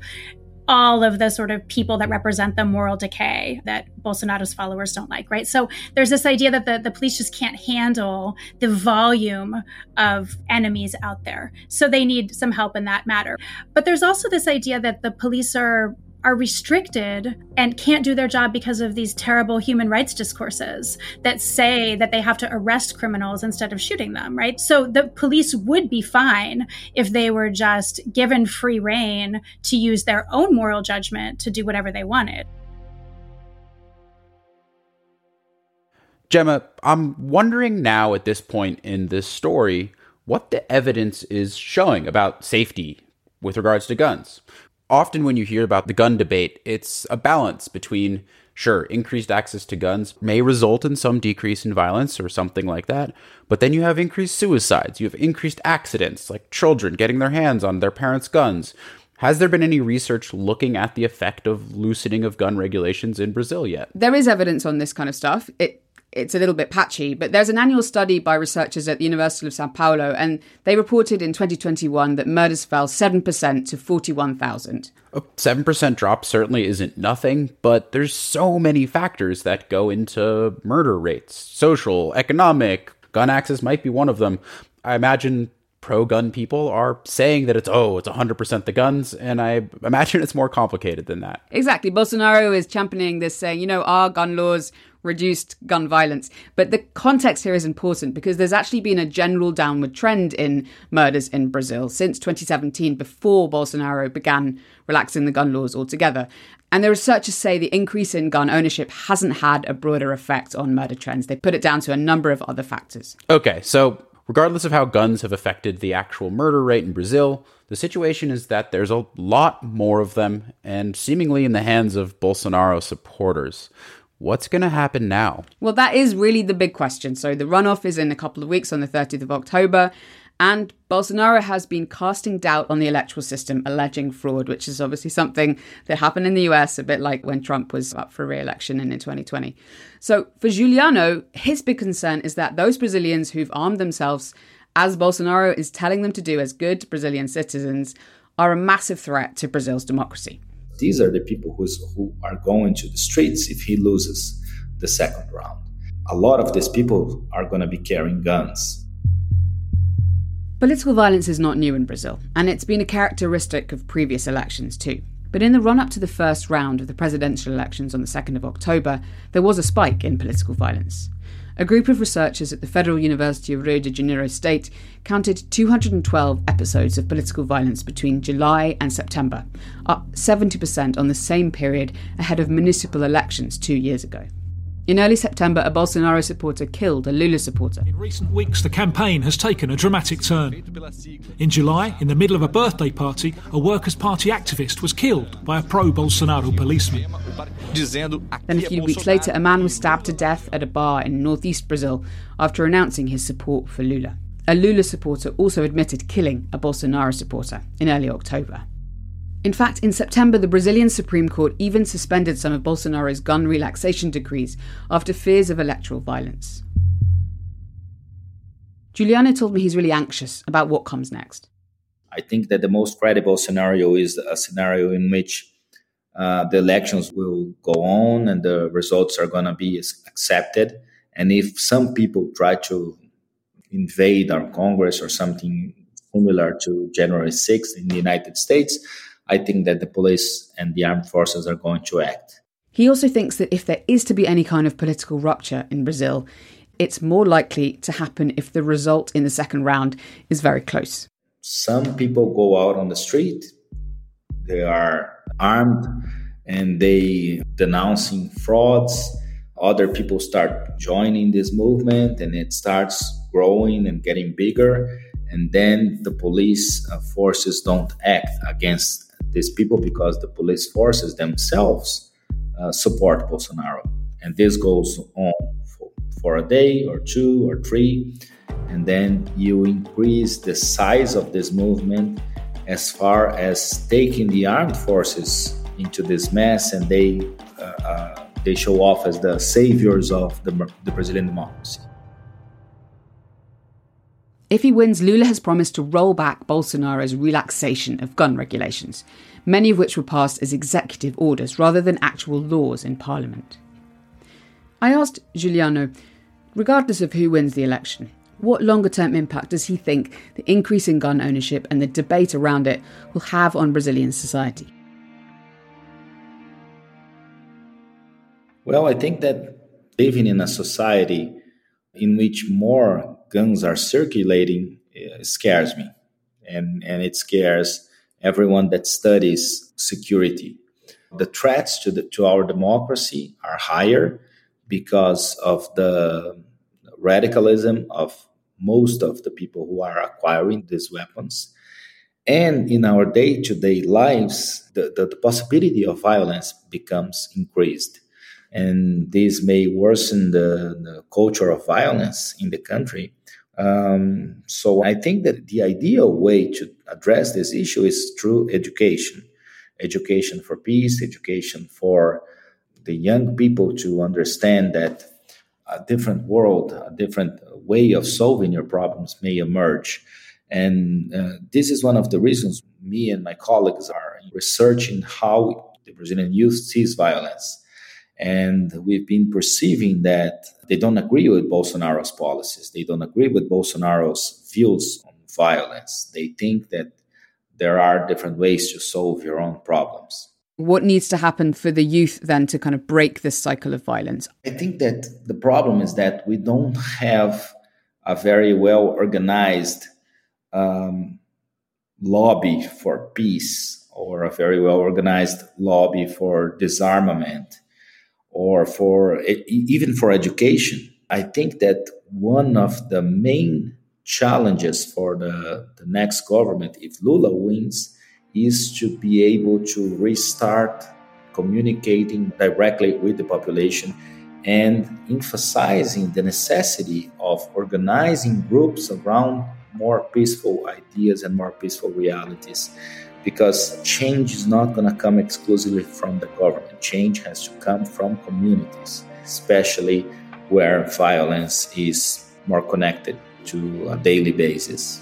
all 0.67 1.01
of 1.01 1.17
the 1.17 1.29
sort 1.29 1.49
of 1.49 1.65
people 1.69 1.97
that 1.97 2.09
represent 2.09 2.57
the 2.57 2.65
moral 2.65 2.97
decay 2.97 3.61
that 3.63 3.87
Bolsonaro's 4.01 4.53
followers 4.53 4.91
don't 4.91 5.09
like, 5.09 5.31
right? 5.31 5.47
So 5.47 5.69
there's 5.95 6.09
this 6.09 6.25
idea 6.25 6.51
that 6.51 6.65
the, 6.65 6.77
the 6.77 6.91
police 6.91 7.17
just 7.17 7.33
can't 7.33 7.57
handle 7.57 8.35
the 8.59 8.67
volume 8.67 9.63
of 9.95 10.35
enemies 10.49 10.93
out 11.03 11.23
there. 11.23 11.53
So 11.69 11.87
they 11.87 12.03
need 12.03 12.35
some 12.35 12.51
help 12.51 12.75
in 12.75 12.83
that 12.83 13.07
matter. 13.07 13.37
But 13.73 13.85
there's 13.85 14.03
also 14.03 14.29
this 14.29 14.45
idea 14.45 14.81
that 14.81 15.03
the 15.03 15.11
police 15.11 15.55
are 15.55 15.95
are 16.23 16.35
restricted 16.35 17.35
and 17.55 17.77
can't 17.77 18.03
do 18.03 18.15
their 18.15 18.27
job 18.27 18.51
because 18.51 18.81
of 18.81 18.95
these 18.95 19.13
terrible 19.13 19.57
human 19.57 19.89
rights 19.89 20.13
discourses 20.13 20.97
that 21.23 21.41
say 21.41 21.95
that 21.95 22.11
they 22.11 22.21
have 22.21 22.37
to 22.37 22.49
arrest 22.51 22.97
criminals 22.97 23.43
instead 23.43 23.71
of 23.71 23.81
shooting 23.81 24.13
them, 24.13 24.37
right? 24.37 24.59
So 24.59 24.87
the 24.87 25.07
police 25.07 25.55
would 25.55 25.89
be 25.89 26.01
fine 26.01 26.67
if 26.95 27.11
they 27.11 27.31
were 27.31 27.49
just 27.49 28.01
given 28.11 28.45
free 28.45 28.79
rein 28.79 29.41
to 29.63 29.77
use 29.77 30.03
their 30.03 30.27
own 30.31 30.55
moral 30.55 30.81
judgment 30.81 31.39
to 31.41 31.51
do 31.51 31.65
whatever 31.65 31.91
they 31.91 32.03
wanted. 32.03 32.45
Gemma, 36.29 36.63
I'm 36.83 37.29
wondering 37.29 37.81
now 37.81 38.13
at 38.13 38.25
this 38.25 38.41
point 38.41 38.79
in 38.83 39.07
this 39.07 39.27
story 39.27 39.93
what 40.25 40.51
the 40.51 40.69
evidence 40.69 41.23
is 41.23 41.55
showing 41.55 42.05
about 42.05 42.43
safety 42.43 42.99
with 43.41 43.55
regards 43.55 43.87
to 43.87 43.95
guns 43.95 44.41
often 44.89 45.23
when 45.23 45.37
you 45.37 45.45
hear 45.45 45.63
about 45.63 45.87
the 45.87 45.93
gun 45.93 46.17
debate, 46.17 46.59
it's 46.65 47.05
a 47.09 47.17
balance 47.17 47.67
between 47.67 48.23
sure, 48.57 48.85
increased 48.85 49.29
access 49.29 49.65
to 49.65 49.75
guns 49.75 50.15
may 50.19 50.41
result 50.41 50.83
in 50.83 50.95
some 50.95 51.19
decrease 51.19 51.63
in 51.63 51.75
violence 51.75 52.19
or 52.19 52.27
something 52.27 52.65
like 52.65 52.87
that, 52.87 53.13
but 53.47 53.59
then 53.59 53.71
you 53.71 53.83
have 53.83 53.99
increased 53.99 54.35
suicides, 54.35 54.99
you 54.99 55.05
have 55.05 55.13
increased 55.13 55.61
accidents, 55.63 56.27
like 56.27 56.49
children 56.49 56.95
getting 56.95 57.19
their 57.19 57.29
hands 57.29 57.63
on 57.63 57.81
their 57.81 57.91
parents' 57.91 58.27
guns. 58.27 58.73
Has 59.19 59.37
there 59.37 59.47
been 59.47 59.61
any 59.61 59.79
research 59.79 60.33
looking 60.33 60.75
at 60.75 60.95
the 60.95 61.03
effect 61.03 61.45
of 61.45 61.75
loosening 61.75 62.23
of 62.23 62.37
gun 62.37 62.57
regulations 62.57 63.19
in 63.19 63.31
Brazil 63.31 63.67
yet? 63.67 63.89
There 63.93 64.15
is 64.15 64.27
evidence 64.27 64.65
on 64.65 64.79
this 64.79 64.91
kind 64.91 65.07
of 65.07 65.13
stuff. 65.13 65.51
It 65.59 65.83
it's 66.17 66.35
a 66.35 66.39
little 66.39 66.55
bit 66.55 66.71
patchy, 66.71 67.13
but 67.13 67.31
there's 67.31 67.49
an 67.49 67.57
annual 67.57 67.83
study 67.83 68.19
by 68.19 68.35
researchers 68.35 68.87
at 68.87 68.97
the 68.97 69.03
University 69.03 69.47
of 69.47 69.53
Sao 69.53 69.67
Paulo, 69.67 70.13
and 70.17 70.39
they 70.63 70.75
reported 70.75 71.21
in 71.21 71.31
2021 71.31 72.15
that 72.15 72.27
murders 72.27 72.65
fell 72.65 72.87
7% 72.87 73.69
to 73.69 73.77
41,000. 73.77 74.91
A 75.13 75.21
7% 75.21 75.95
drop 75.95 76.25
certainly 76.25 76.65
isn't 76.65 76.97
nothing, 76.97 77.51
but 77.61 77.91
there's 77.91 78.13
so 78.13 78.57
many 78.57 78.85
factors 78.85 79.43
that 79.43 79.69
go 79.69 79.89
into 79.89 80.59
murder 80.63 80.99
rates 80.99 81.35
social, 81.35 82.13
economic, 82.15 82.91
gun 83.11 83.29
access 83.29 83.61
might 83.61 83.83
be 83.83 83.89
one 83.89 84.09
of 84.09 84.17
them. 84.17 84.39
I 84.83 84.95
imagine 84.95 85.51
pro 85.81 86.05
gun 86.05 86.31
people 86.31 86.67
are 86.67 86.99
saying 87.05 87.45
that 87.45 87.55
it's 87.55 87.69
oh 87.71 87.97
it's 87.97 88.09
100% 88.09 88.65
the 88.65 88.71
guns 88.71 89.13
and 89.13 89.39
i 89.39 89.65
imagine 89.83 90.21
it's 90.21 90.35
more 90.35 90.49
complicated 90.49 91.05
than 91.05 91.21
that 91.21 91.41
exactly 91.51 91.89
bolsonaro 91.89 92.53
is 92.53 92.67
championing 92.67 93.19
this 93.19 93.37
saying 93.37 93.59
you 93.59 93.67
know 93.67 93.83
our 93.83 94.09
gun 94.09 94.35
laws 94.35 94.73
reduced 95.07 95.55
gun 95.65 95.87
violence. 95.87 96.29
But 96.55 96.69
the 96.69 96.79
context 96.79 97.43
here 97.43 97.55
is 97.55 97.65
important 97.65 98.13
because 98.13 98.37
there's 98.37 98.53
actually 98.53 98.81
been 98.81 98.99
a 98.99 99.05
general 99.05 99.51
downward 99.51 99.95
trend 99.95 100.33
in 100.35 100.67
murders 100.91 101.27
in 101.29 101.49
Brazil 101.49 101.89
since 101.89 102.19
2017, 102.19 102.95
before 102.95 103.49
Bolsonaro 103.49 104.13
began 104.13 104.61
relaxing 104.85 105.25
the 105.25 105.31
gun 105.31 105.53
laws 105.53 105.75
altogether. 105.75 106.27
And 106.71 106.83
the 106.83 106.89
researchers 106.89 107.35
say 107.35 107.57
the 107.57 107.73
increase 107.73 108.13
in 108.13 108.29
gun 108.29 108.49
ownership 108.49 108.91
hasn't 108.91 109.37
had 109.37 109.67
a 109.69 109.73
broader 109.73 110.11
effect 110.11 110.53
on 110.53 110.75
murder 110.75 110.95
trends. 110.95 111.27
They 111.27 111.37
put 111.37 111.55
it 111.55 111.61
down 111.61 111.79
to 111.81 111.93
a 111.93 111.97
number 111.97 112.29
of 112.29 112.41
other 112.43 112.63
factors. 112.63 113.15
Okay, 113.29 113.61
so 113.61 114.05
regardless 114.27 114.65
of 114.65 114.73
how 114.73 114.85
guns 114.85 115.21
have 115.21 115.31
affected 115.31 115.79
the 115.79 115.93
actual 115.93 116.29
murder 116.29 116.61
rate 116.61 116.83
in 116.83 116.91
Brazil, 116.91 117.45
the 117.69 117.75
situation 117.75 118.31
is 118.31 118.47
that 118.47 118.71
there's 118.71 118.91
a 118.91 119.05
lot 119.15 119.63
more 119.63 119.99
of 119.99 120.13
them 120.13 120.53
and 120.63 120.95
seemingly 120.95 121.45
in 121.45 121.53
the 121.53 121.63
hands 121.63 121.95
of 121.95 122.19
Bolsonaro 122.19 122.83
supporters. 122.83 123.69
What's 124.19 124.47
going 124.47 124.63
to 124.63 124.69
happen 124.69 125.07
now? 125.07 125.43
Well, 125.59 125.73
that 125.73 125.93
is 125.93 126.15
really 126.15 126.41
the 126.41 126.55
big 126.55 126.73
question. 126.73 127.15
So, 127.15 127.35
the 127.35 127.45
runoff 127.45 127.85
is 127.85 127.97
in 127.97 128.11
a 128.11 128.15
couple 128.15 128.41
of 128.41 128.49
weeks 128.49 128.73
on 128.73 128.79
the 128.79 128.87
30th 128.87 129.21
of 129.21 129.31
October. 129.31 129.91
And 130.39 130.71
Bolsonaro 130.89 131.41
has 131.41 131.65
been 131.65 131.87
casting 131.87 132.37
doubt 132.37 132.67
on 132.69 132.79
the 132.79 132.87
electoral 132.87 133.23
system, 133.23 133.63
alleging 133.65 134.11
fraud, 134.11 134.47
which 134.47 134.67
is 134.67 134.79
obviously 134.79 135.09
something 135.09 135.59
that 135.85 135.97
happened 135.97 136.27
in 136.27 136.35
the 136.35 136.43
US, 136.43 136.77
a 136.77 136.83
bit 136.83 136.99
like 136.99 137.25
when 137.25 137.41
Trump 137.41 137.73
was 137.73 137.93
up 137.93 138.11
for 138.11 138.25
re 138.25 138.39
election 138.39 138.79
in 138.79 138.89
2020. 138.89 139.55
So, 139.99 140.27
for 140.39 140.49
Juliano, 140.49 141.23
his 141.33 141.61
big 141.61 141.77
concern 141.77 142.21
is 142.21 142.35
that 142.35 142.55
those 142.55 142.77
Brazilians 142.77 143.31
who've 143.31 143.51
armed 143.53 143.79
themselves, 143.79 144.33
as 144.75 144.97
Bolsonaro 144.97 145.57
is 145.57 145.71
telling 145.71 146.01
them 146.01 146.11
to 146.11 146.21
do 146.21 146.39
as 146.39 146.53
good 146.53 146.87
Brazilian 146.89 147.27
citizens, 147.27 147.95
are 148.37 148.51
a 148.51 148.55
massive 148.55 148.99
threat 148.99 149.35
to 149.37 149.47
Brazil's 149.47 149.85
democracy. 149.85 150.39
These 150.77 151.01
are 151.01 151.11
the 151.11 151.21
people 151.21 151.55
who's, 151.57 151.77
who 151.95 152.13
are 152.23 152.39
going 152.43 152.75
to 152.75 152.89
the 152.89 152.97
streets 152.97 153.49
if 153.49 153.61
he 153.61 153.77
loses 153.77 154.39
the 154.79 154.87
second 154.87 155.31
round. 155.31 155.59
A 156.09 156.15
lot 156.15 156.39
of 156.39 156.53
these 156.53 156.69
people 156.69 157.25
are 157.33 157.45
going 157.45 157.61
to 157.61 157.67
be 157.67 157.77
carrying 157.77 158.21
guns. 158.21 158.85
Political 160.59 160.93
violence 160.93 161.27
is 161.27 161.39
not 161.39 161.57
new 161.57 161.75
in 161.75 161.85
Brazil, 161.85 162.19
and 162.35 162.49
it's 162.49 162.63
been 162.63 162.81
a 162.81 162.85
characteristic 162.85 163.71
of 163.71 163.87
previous 163.87 164.25
elections 164.25 164.77
too. 164.77 165.01
But 165.29 165.43
in 165.43 165.51
the 165.51 165.61
run 165.61 165.79
up 165.79 165.89
to 165.91 165.99
the 165.99 166.07
first 166.07 166.49
round 166.49 166.81
of 166.81 166.87
the 166.87 166.93
presidential 166.93 167.53
elections 167.53 167.93
on 167.93 168.01
the 168.01 168.07
2nd 168.07 168.35
of 168.35 168.45
October, 168.45 169.01
there 169.33 169.41
was 169.41 169.57
a 169.57 169.63
spike 169.63 170.03
in 170.03 170.17
political 170.17 170.53
violence. 170.53 171.09
A 171.59 171.65
group 171.65 171.87
of 171.87 171.99
researchers 171.99 172.53
at 172.53 172.61
the 172.61 172.67
Federal 172.67 172.99
University 172.99 173.51
of 173.51 173.65
Rio 173.65 173.79
de 173.79 173.89
Janeiro 173.89 174.27
State 174.27 174.69
counted 175.03 175.49
212 175.49 176.43
episodes 176.47 176.99
of 176.99 177.07
political 177.07 177.45
violence 177.45 177.81
between 177.81 178.21
July 178.21 178.77
and 178.79 178.93
September, 178.93 179.43
up 179.87 180.11
70% 180.11 180.99
on 180.99 181.07
the 181.07 181.15
same 181.15 181.51
period 181.51 181.97
ahead 182.19 182.39
of 182.39 182.47
municipal 182.47 183.01
elections 183.01 183.57
two 183.57 183.73
years 183.73 184.03
ago. 184.03 184.27
In 184.87 185.01
early 185.01 185.17
September, 185.17 185.61
a 185.65 185.69
Bolsonaro 185.69 186.23
supporter 186.23 186.65
killed 186.65 187.07
a 187.07 187.11
Lula 187.11 187.39
supporter. 187.39 187.83
In 187.85 187.97
recent 187.97 188.31
weeks, 188.31 188.61
the 188.61 188.69
campaign 188.69 189.21
has 189.23 189.35
taken 189.35 189.69
a 189.69 189.75
dramatic 189.75 190.21
turn. 190.21 190.63
In 191.39 191.49
July, 191.49 191.97
in 191.99 192.07
the 192.07 192.15
middle 192.15 192.37
of 192.37 192.41
a 192.41 192.47
birthday 192.47 192.89
party, 192.89 193.35
a 193.51 193.59
Workers' 193.59 193.95
Party 193.95 194.29
activist 194.29 194.81
was 194.81 194.93
killed 194.93 195.43
by 195.43 195.59
a 195.59 195.63
pro 195.63 195.91
Bolsonaro 195.91 196.55
policeman. 196.55 197.13
Then, 197.73 198.59
a 198.59 198.61
few 198.61 198.81
weeks 198.81 199.05
later, 199.05 199.31
a 199.33 199.41
man 199.41 199.61
was 199.61 199.75
stabbed 199.75 200.05
to 200.05 200.13
death 200.13 200.47
at 200.53 200.63
a 200.63 200.67
bar 200.67 201.01
in 201.01 201.21
northeast 201.21 201.67
Brazil 201.67 202.05
after 202.39 202.63
announcing 202.63 203.07
his 203.07 203.25
support 203.25 203.67
for 203.67 203.83
Lula. 203.83 204.15
A 204.47 204.55
Lula 204.55 204.83
supporter 204.83 205.31
also 205.37 205.63
admitted 205.63 206.07
killing 206.07 206.47
a 206.53 206.57
Bolsonaro 206.57 207.13
supporter 207.13 207.61
in 207.81 207.89
early 207.89 208.09
October. 208.09 208.63
In 209.47 209.53
fact, 209.53 209.79
in 209.79 209.93
September, 209.93 210.37
the 210.37 210.45
Brazilian 210.45 210.89
Supreme 210.89 211.29
Court 211.29 211.55
even 211.57 211.85
suspended 211.85 212.37
some 212.37 212.51
of 212.51 212.63
Bolsonaro's 212.63 213.21
gun 213.21 213.47
relaxation 213.47 214.11
decrees 214.11 214.57
after 214.91 215.13
fears 215.13 215.49
of 215.49 215.57
electoral 215.57 216.01
violence. 216.01 216.63
Juliano 218.91 219.31
told 219.31 219.53
me 219.53 219.61
he's 219.61 219.77
really 219.77 219.93
anxious 219.93 220.43
about 220.47 220.67
what 220.67 220.83
comes 220.83 221.13
next. 221.13 221.47
I 222.11 222.19
think 222.19 222.49
that 222.49 222.59
the 222.59 222.67
most 222.67 222.99
credible 222.99 223.37
scenario 223.37 223.95
is 223.95 224.17
a 224.17 224.35
scenario 224.35 224.91
in 224.91 225.09
which 225.09 225.49
uh, 226.13 226.43
the 226.49 226.57
elections 226.57 227.13
will 227.13 227.53
go 227.63 227.85
on 227.85 228.27
and 228.27 228.43
the 228.43 228.69
results 228.71 229.17
are 229.17 229.27
going 229.27 229.45
to 229.45 229.55
be 229.55 229.77
accepted. 229.77 230.73
And 231.13 231.31
if 231.31 231.57
some 231.57 231.93
people 231.93 232.29
try 232.35 232.55
to 232.67 232.97
invade 233.71 234.29
our 234.29 234.49
Congress 234.49 235.01
or 235.01 235.07
something 235.07 235.73
similar 236.13 236.59
to 236.63 236.91
January 236.93 237.29
6th 237.29 237.77
in 237.77 237.87
the 237.87 237.95
United 237.95 238.35
States, 238.35 238.77
I 239.29 239.37
think 239.37 239.65
that 239.65 239.79
the 239.79 239.87
police 239.87 240.51
and 240.57 240.73
the 240.75 240.85
armed 240.85 241.09
forces 241.09 241.47
are 241.47 241.55
going 241.55 241.83
to 241.85 242.01
act. 242.01 242.41
He 242.71 242.87
also 242.87 243.07
thinks 243.07 243.37
that 243.37 243.53
if 243.53 243.65
there 243.65 243.81
is 243.87 244.03
to 244.05 244.13
be 244.13 244.27
any 244.27 244.43
kind 244.43 244.67
of 244.67 244.77
political 244.77 245.19
rupture 245.19 245.65
in 245.71 245.83
Brazil, 245.83 246.27
it's 246.79 247.01
more 247.01 247.25
likely 247.25 247.73
to 247.73 247.91
happen 247.91 248.33
if 248.37 248.53
the 248.53 248.61
result 248.61 249.11
in 249.15 249.23
the 249.23 249.29
second 249.29 249.63
round 249.63 249.95
is 250.29 250.41
very 250.41 250.61
close. 250.61 251.07
Some 251.41 251.95
people 251.95 252.33
go 252.35 252.57
out 252.57 252.75
on 252.75 252.89
the 252.89 252.95
street, 252.95 253.43
they 254.47 254.61
are 254.61 255.11
armed, 255.39 255.85
and 256.45 256.79
they 256.79 257.41
denouncing 257.55 258.29
frauds. 258.29 259.15
Other 259.59 259.87
people 259.87 260.19
start 260.19 260.77
joining 260.77 261.31
this 261.31 261.51
movement, 261.53 262.21
and 262.21 262.35
it 262.35 262.53
starts 262.53 263.19
growing 263.31 263.87
and 263.87 264.03
getting 264.03 264.33
bigger. 264.37 264.87
And 265.29 265.51
then 265.51 265.99
the 266.03 266.11
police 266.11 266.87
uh, 266.91 266.99
forces 267.15 267.61
don't 267.61 267.91
act 268.05 268.29
against 268.47 269.06
these 269.31 269.49
people 269.49 269.77
because 269.77 270.19
the 270.19 270.27
police 270.27 270.69
forces 270.71 271.15
themselves 271.15 272.11
uh, 272.59 272.71
support 272.71 273.29
Bolsonaro. 273.29 273.87
And 274.21 274.35
this 274.35 274.57
goes 274.57 274.99
on 275.15 275.33
for, 275.77 275.91
for 276.21 276.37
a 276.37 276.47
day 276.47 276.85
or 276.85 276.99
two 276.99 277.49
or 277.49 277.61
three. 277.61 278.19
And 278.69 278.85
then 278.85 279.29
you 279.37 279.65
increase 279.65 280.37
the 280.37 280.55
size 280.55 281.15
of 281.15 281.33
this 281.33 281.51
movement 281.51 282.19
as 282.67 282.91
far 282.91 283.29
as 283.29 283.87
taking 283.87 284.27
the 284.27 284.45
armed 284.45 284.75
forces 284.75 285.61
into 285.77 286.03
this 286.03 286.33
mess 286.33 286.73
and 286.73 286.89
they 286.89 287.21
uh, 287.59 287.63
uh, 287.63 288.27
they 288.43 288.55
show 288.55 288.81
off 288.81 289.05
as 289.05 289.19
the 289.19 289.37
saviors 289.39 290.11
of 290.11 290.41
the, 290.43 290.51
the 290.83 290.91
Brazilian 290.91 291.27
democracy. 291.27 291.81
If 294.49 294.61
he 294.61 294.71
wins, 294.71 295.01
Lula 295.01 295.25
has 295.25 295.41
promised 295.41 295.75
to 295.75 295.81
roll 295.81 296.13
back 296.13 296.47
Bolsonaro's 296.47 297.15
relaxation 297.15 298.01
of 298.01 298.15
gun 298.15 298.37
regulations, 298.37 299.03
many 299.45 299.69
of 299.69 299.77
which 299.77 299.97
were 299.97 300.03
passed 300.03 300.41
as 300.41 300.53
executive 300.53 301.15
orders 301.17 301.59
rather 301.59 301.81
than 301.81 301.99
actual 302.01 302.39
laws 302.39 302.85
in 302.85 302.95
Parliament. 302.95 303.57
I 304.81 304.93
asked 304.93 305.19
Juliano, 305.35 305.89
regardless 306.55 307.01
of 307.01 307.13
who 307.13 307.29
wins 307.29 307.55
the 307.55 307.63
election, 307.63 308.09
what 308.37 308.61
longer 308.61 308.87
term 308.87 309.15
impact 309.15 309.49
does 309.49 309.65
he 309.65 309.75
think 309.75 310.15
the 310.35 310.49
increase 310.49 310.87
in 310.87 310.99
gun 310.99 311.19
ownership 311.19 311.67
and 311.69 311.81
the 311.81 311.87
debate 311.87 312.33
around 312.33 312.67
it 312.67 312.81
will 313.13 313.21
have 313.21 313.55
on 313.55 313.73
Brazilian 313.73 314.11
society? 314.11 314.71
Well, 318.63 318.85
I 318.85 318.93
think 318.93 319.21
that 319.21 319.57
living 319.97 320.27
in 320.27 320.39
a 320.39 320.47
society 320.47 321.33
in 321.95 322.15
which 322.15 322.45
more 322.49 323.16
guns 323.29 323.63
are 323.63 323.75
circulating 323.75 324.79
uh, 324.95 325.23
scares 325.23 325.75
me, 325.75 325.89
and 326.47 326.83
and 326.85 327.01
it 327.01 327.15
scares 327.15 327.89
everyone 328.21 328.69
that 328.69 328.87
studies 328.87 329.73
security. 329.75 330.57
The 331.17 331.25
threats 331.25 331.79
to 331.83 331.91
the 331.91 332.03
to 332.13 332.25
our 332.25 332.43
democracy 332.43 333.35
are 333.43 333.57
higher 333.57 334.19
because 334.67 335.35
of 335.37 335.73
the 335.75 336.43
radicalism 336.97 337.85
of 337.89 338.27
most 338.59 339.03
of 339.03 339.23
the 339.23 339.31
people 339.31 339.65
who 339.65 339.81
are 339.81 340.01
acquiring 340.01 340.65
these 340.67 340.91
weapons. 340.91 341.53
And 342.25 342.69
in 342.69 342.83
our 342.83 343.05
day 343.05 343.41
to 343.43 343.55
day 343.55 343.83
lives, 343.83 344.69
the, 344.73 344.91
the, 344.95 345.05
the, 345.05 345.15
possibility 345.15 345.85
of 345.85 346.01
violence 346.01 346.53
becomes 346.69 347.29
increased. 347.35 348.01
And 348.51 349.11
this 349.11 349.43
may 349.43 349.67
worsen 349.67 350.31
the, 350.31 350.79
the 350.81 351.03
culture 351.13 351.49
of 351.49 351.65
violence 351.65 352.35
in 352.39 352.49
the 352.49 352.57
country. 352.57 353.13
Um, 353.57 354.43
so 354.47 354.83
I 354.83 354.93
think 354.93 355.23
that 355.23 355.47
the 355.47 355.63
ideal 355.63 356.11
way 356.11 356.49
to 356.51 356.71
address 356.87 357.33
this 357.33 357.53
issue 357.53 357.83
is 357.83 358.13
through 358.19 358.49
education, 358.51 359.27
education 359.81 360.41
for 360.41 360.55
peace, 360.55 361.01
education 361.01 361.67
for 361.71 362.21
the 362.83 362.95
young 362.95 363.35
people 363.35 363.75
to 363.75 364.01
understand 364.01 364.73
that 364.73 365.03
a 365.67 365.83
different 365.87 366.23
world, 366.23 366.71
a 366.71 366.93
different 366.95 367.39
way 367.65 367.91
of 367.91 368.07
solving 368.07 368.53
your 368.53 368.63
problems 368.63 369.17
may 369.21 369.37
emerge. 369.37 370.05
And 370.49 371.13
uh, 371.13 371.33
this 371.51 371.69
is 371.69 371.83
one 371.83 371.97
of 371.97 372.09
the 372.09 372.19
reasons 372.19 372.61
me 372.81 373.09
and 373.09 373.23
my 373.23 373.33
colleagues 373.33 373.89
are 373.89 374.19
researching 374.33 375.01
how 375.01 375.73
the 375.85 375.91
Brazilian 375.91 376.31
youth 376.33 376.55
sees 376.55 376.93
violence 376.93 377.63
and 378.19 378.73
we've 378.85 379.05
been 379.05 379.29
perceiving 379.29 380.01
that 380.01 380.45
they 380.67 380.75
don't 380.75 380.97
agree 380.97 381.29
with 381.29 381.49
Bolsonaro's 381.49 382.11
policies. 382.11 382.71
They 382.71 382.83
don't 382.83 383.01
agree 383.01 383.27
with 383.27 383.49
Bolsonaro's 383.49 384.49
views 384.51 385.03
on 385.07 385.13
violence. 385.35 386.09
They 386.13 386.29
think 386.39 386.69
that 386.69 386.93
there 387.57 387.79
are 387.79 388.07
different 388.07 388.37
ways 388.37 388.71
to 388.73 388.79
solve 388.79 389.23
your 389.23 389.39
own 389.39 389.59
problems. 389.63 390.29
What 390.55 390.83
needs 390.83 391.07
to 391.09 391.17
happen 391.17 391.53
for 391.53 391.71
the 391.71 391.85
youth 391.85 392.19
then 392.23 392.47
to 392.47 392.57
kind 392.57 392.73
of 392.73 392.87
break 392.87 393.21
this 393.21 393.37
cycle 393.37 393.75
of 393.75 393.83
violence? 393.83 394.27
I 394.45 394.49
think 394.49 394.79
that 394.79 395.07
the 395.27 395.35
problem 395.35 395.81
is 395.81 395.93
that 395.95 396.27
we 396.27 396.37
don't 396.37 396.75
have 396.99 397.53
a 398.03 398.15
very 398.15 398.53
well 398.55 398.87
organized 398.87 399.85
um, 400.53 401.19
lobby 402.01 402.63
for 402.63 403.11
peace 403.13 403.87
or 403.91 404.23
a 404.23 404.31
very 404.31 404.59
well 404.59 404.77
organized 404.77 405.43
lobby 405.59 406.07
for 406.07 406.55
disarmament 406.57 407.59
or 408.37 408.67
for 408.67 409.19
even 409.47 409.95
for 409.95 410.11
education. 410.11 410.77
I 411.09 411.23
think 411.23 411.57
that 411.57 411.89
one 412.11 412.55
of 412.55 412.89
the 412.89 413.01
main 413.01 413.75
challenges 414.03 414.85
for 414.85 415.17
the, 415.17 415.67
the 415.77 415.87
next 415.87 416.21
government, 416.27 416.77
if 416.79 417.01
Lula 417.01 417.33
wins, 417.33 417.97
is 418.35 418.77
to 418.77 418.95
be 418.99 419.23
able 419.23 419.65
to 419.73 419.95
restart 419.97 420.85
communicating 421.33 422.31
directly 422.37 422.93
with 422.97 423.17
the 423.17 423.23
population 423.23 423.95
and 424.45 424.85
emphasizing 425.09 426.11
the 426.11 426.21
necessity 426.21 427.11
of 427.19 427.41
organizing 427.55 428.41
groups 428.41 428.91
around 428.91 429.43
more 429.73 430.01
peaceful 430.13 430.67
ideas 430.67 431.23
and 431.23 431.35
more 431.35 431.53
peaceful 431.53 431.89
realities 431.89 432.69
because 433.27 433.77
change 433.83 434.33
is 434.33 434.47
not 434.47 434.73
going 434.73 434.87
to 434.87 434.95
come 434.95 435.19
exclusively 435.19 435.83
from 435.83 436.17
the 436.19 436.27
government. 436.39 436.79
Change 436.79 437.25
has 437.25 437.45
to 437.45 437.53
come 437.55 437.83
from 437.83 438.15
communities, 438.19 439.03
especially 439.21 440.03
where 440.47 440.89
violence 440.91 441.77
is 441.77 442.31
more 442.45 442.61
connected 442.61 443.19
to 443.43 443.89
a 443.89 443.97
daily 443.97 444.31
basis. 444.31 445.01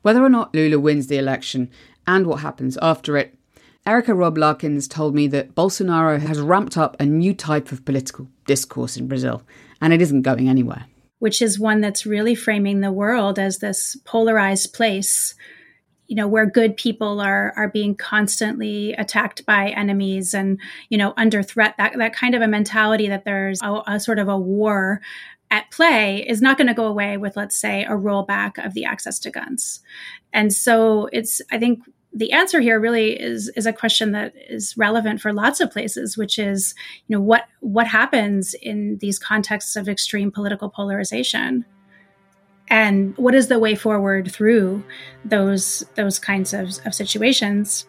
Whether 0.00 0.24
or 0.24 0.30
not 0.30 0.54
Lula 0.54 0.78
wins 0.78 1.08
the 1.08 1.18
election 1.18 1.68
and 2.06 2.26
what 2.26 2.40
happens 2.40 2.78
after 2.80 3.18
it, 3.18 3.34
Erika 3.84 4.14
Robb 4.14 4.38
Larkins 4.38 4.88
told 4.88 5.14
me 5.14 5.28
that 5.28 5.54
Bolsonaro 5.54 6.18
has 6.18 6.40
ramped 6.40 6.78
up 6.78 6.96
a 6.98 7.04
new 7.04 7.34
type 7.34 7.70
of 7.70 7.84
political 7.84 8.28
discourse 8.46 8.96
in 8.96 9.08
Brazil 9.08 9.42
and 9.80 9.92
it 9.92 10.00
isn't 10.02 10.22
going 10.22 10.48
anywhere. 10.48 10.86
Which 11.18 11.40
is 11.40 11.58
one 11.58 11.80
that's 11.80 12.06
really 12.06 12.34
framing 12.34 12.80
the 12.80 12.92
world 12.92 13.38
as 13.38 13.58
this 13.58 13.96
polarized 14.04 14.74
place, 14.74 15.34
you 16.06 16.14
know, 16.14 16.28
where 16.28 16.46
good 16.46 16.76
people 16.76 17.20
are 17.20 17.52
are 17.56 17.68
being 17.68 17.94
constantly 17.94 18.92
attacked 18.92 19.46
by 19.46 19.70
enemies 19.70 20.34
and 20.34 20.60
you 20.88 20.98
know 20.98 21.14
under 21.16 21.42
threat. 21.42 21.74
That 21.78 21.96
that 21.96 22.14
kind 22.14 22.34
of 22.34 22.42
a 22.42 22.48
mentality 22.48 23.08
that 23.08 23.24
there's 23.24 23.60
a, 23.62 23.82
a 23.86 24.00
sort 24.00 24.18
of 24.18 24.28
a 24.28 24.38
war 24.38 25.00
at 25.50 25.70
play 25.70 26.26
is 26.26 26.42
not 26.42 26.56
going 26.56 26.66
to 26.66 26.74
go 26.74 26.86
away 26.86 27.16
with, 27.16 27.36
let's 27.36 27.56
say, 27.56 27.84
a 27.84 27.90
rollback 27.90 28.64
of 28.64 28.74
the 28.74 28.84
access 28.84 29.18
to 29.20 29.30
guns. 29.30 29.80
And 30.32 30.52
so 30.52 31.08
it's, 31.12 31.40
I 31.52 31.58
think, 31.58 31.80
the 32.16 32.32
answer 32.32 32.60
here 32.60 32.80
really 32.80 33.12
is 33.12 33.50
is 33.56 33.66
a 33.66 33.72
question 33.74 34.12
that 34.12 34.32
is 34.48 34.74
relevant 34.76 35.20
for 35.20 35.34
lots 35.34 35.60
of 35.60 35.70
places, 35.70 36.16
which 36.16 36.38
is, 36.38 36.74
you 37.06 37.14
know, 37.14 37.20
what 37.20 37.44
what 37.60 37.86
happens 37.86 38.54
in 38.54 38.96
these 39.02 39.18
contexts 39.18 39.76
of 39.76 39.86
extreme 39.86 40.30
political 40.30 40.70
polarization, 40.70 41.66
and 42.68 43.14
what 43.18 43.34
is 43.34 43.48
the 43.48 43.58
way 43.58 43.74
forward 43.74 44.32
through 44.32 44.82
those 45.26 45.84
those 45.94 46.18
kinds 46.18 46.54
of, 46.54 46.78
of 46.86 46.94
situations. 46.94 47.86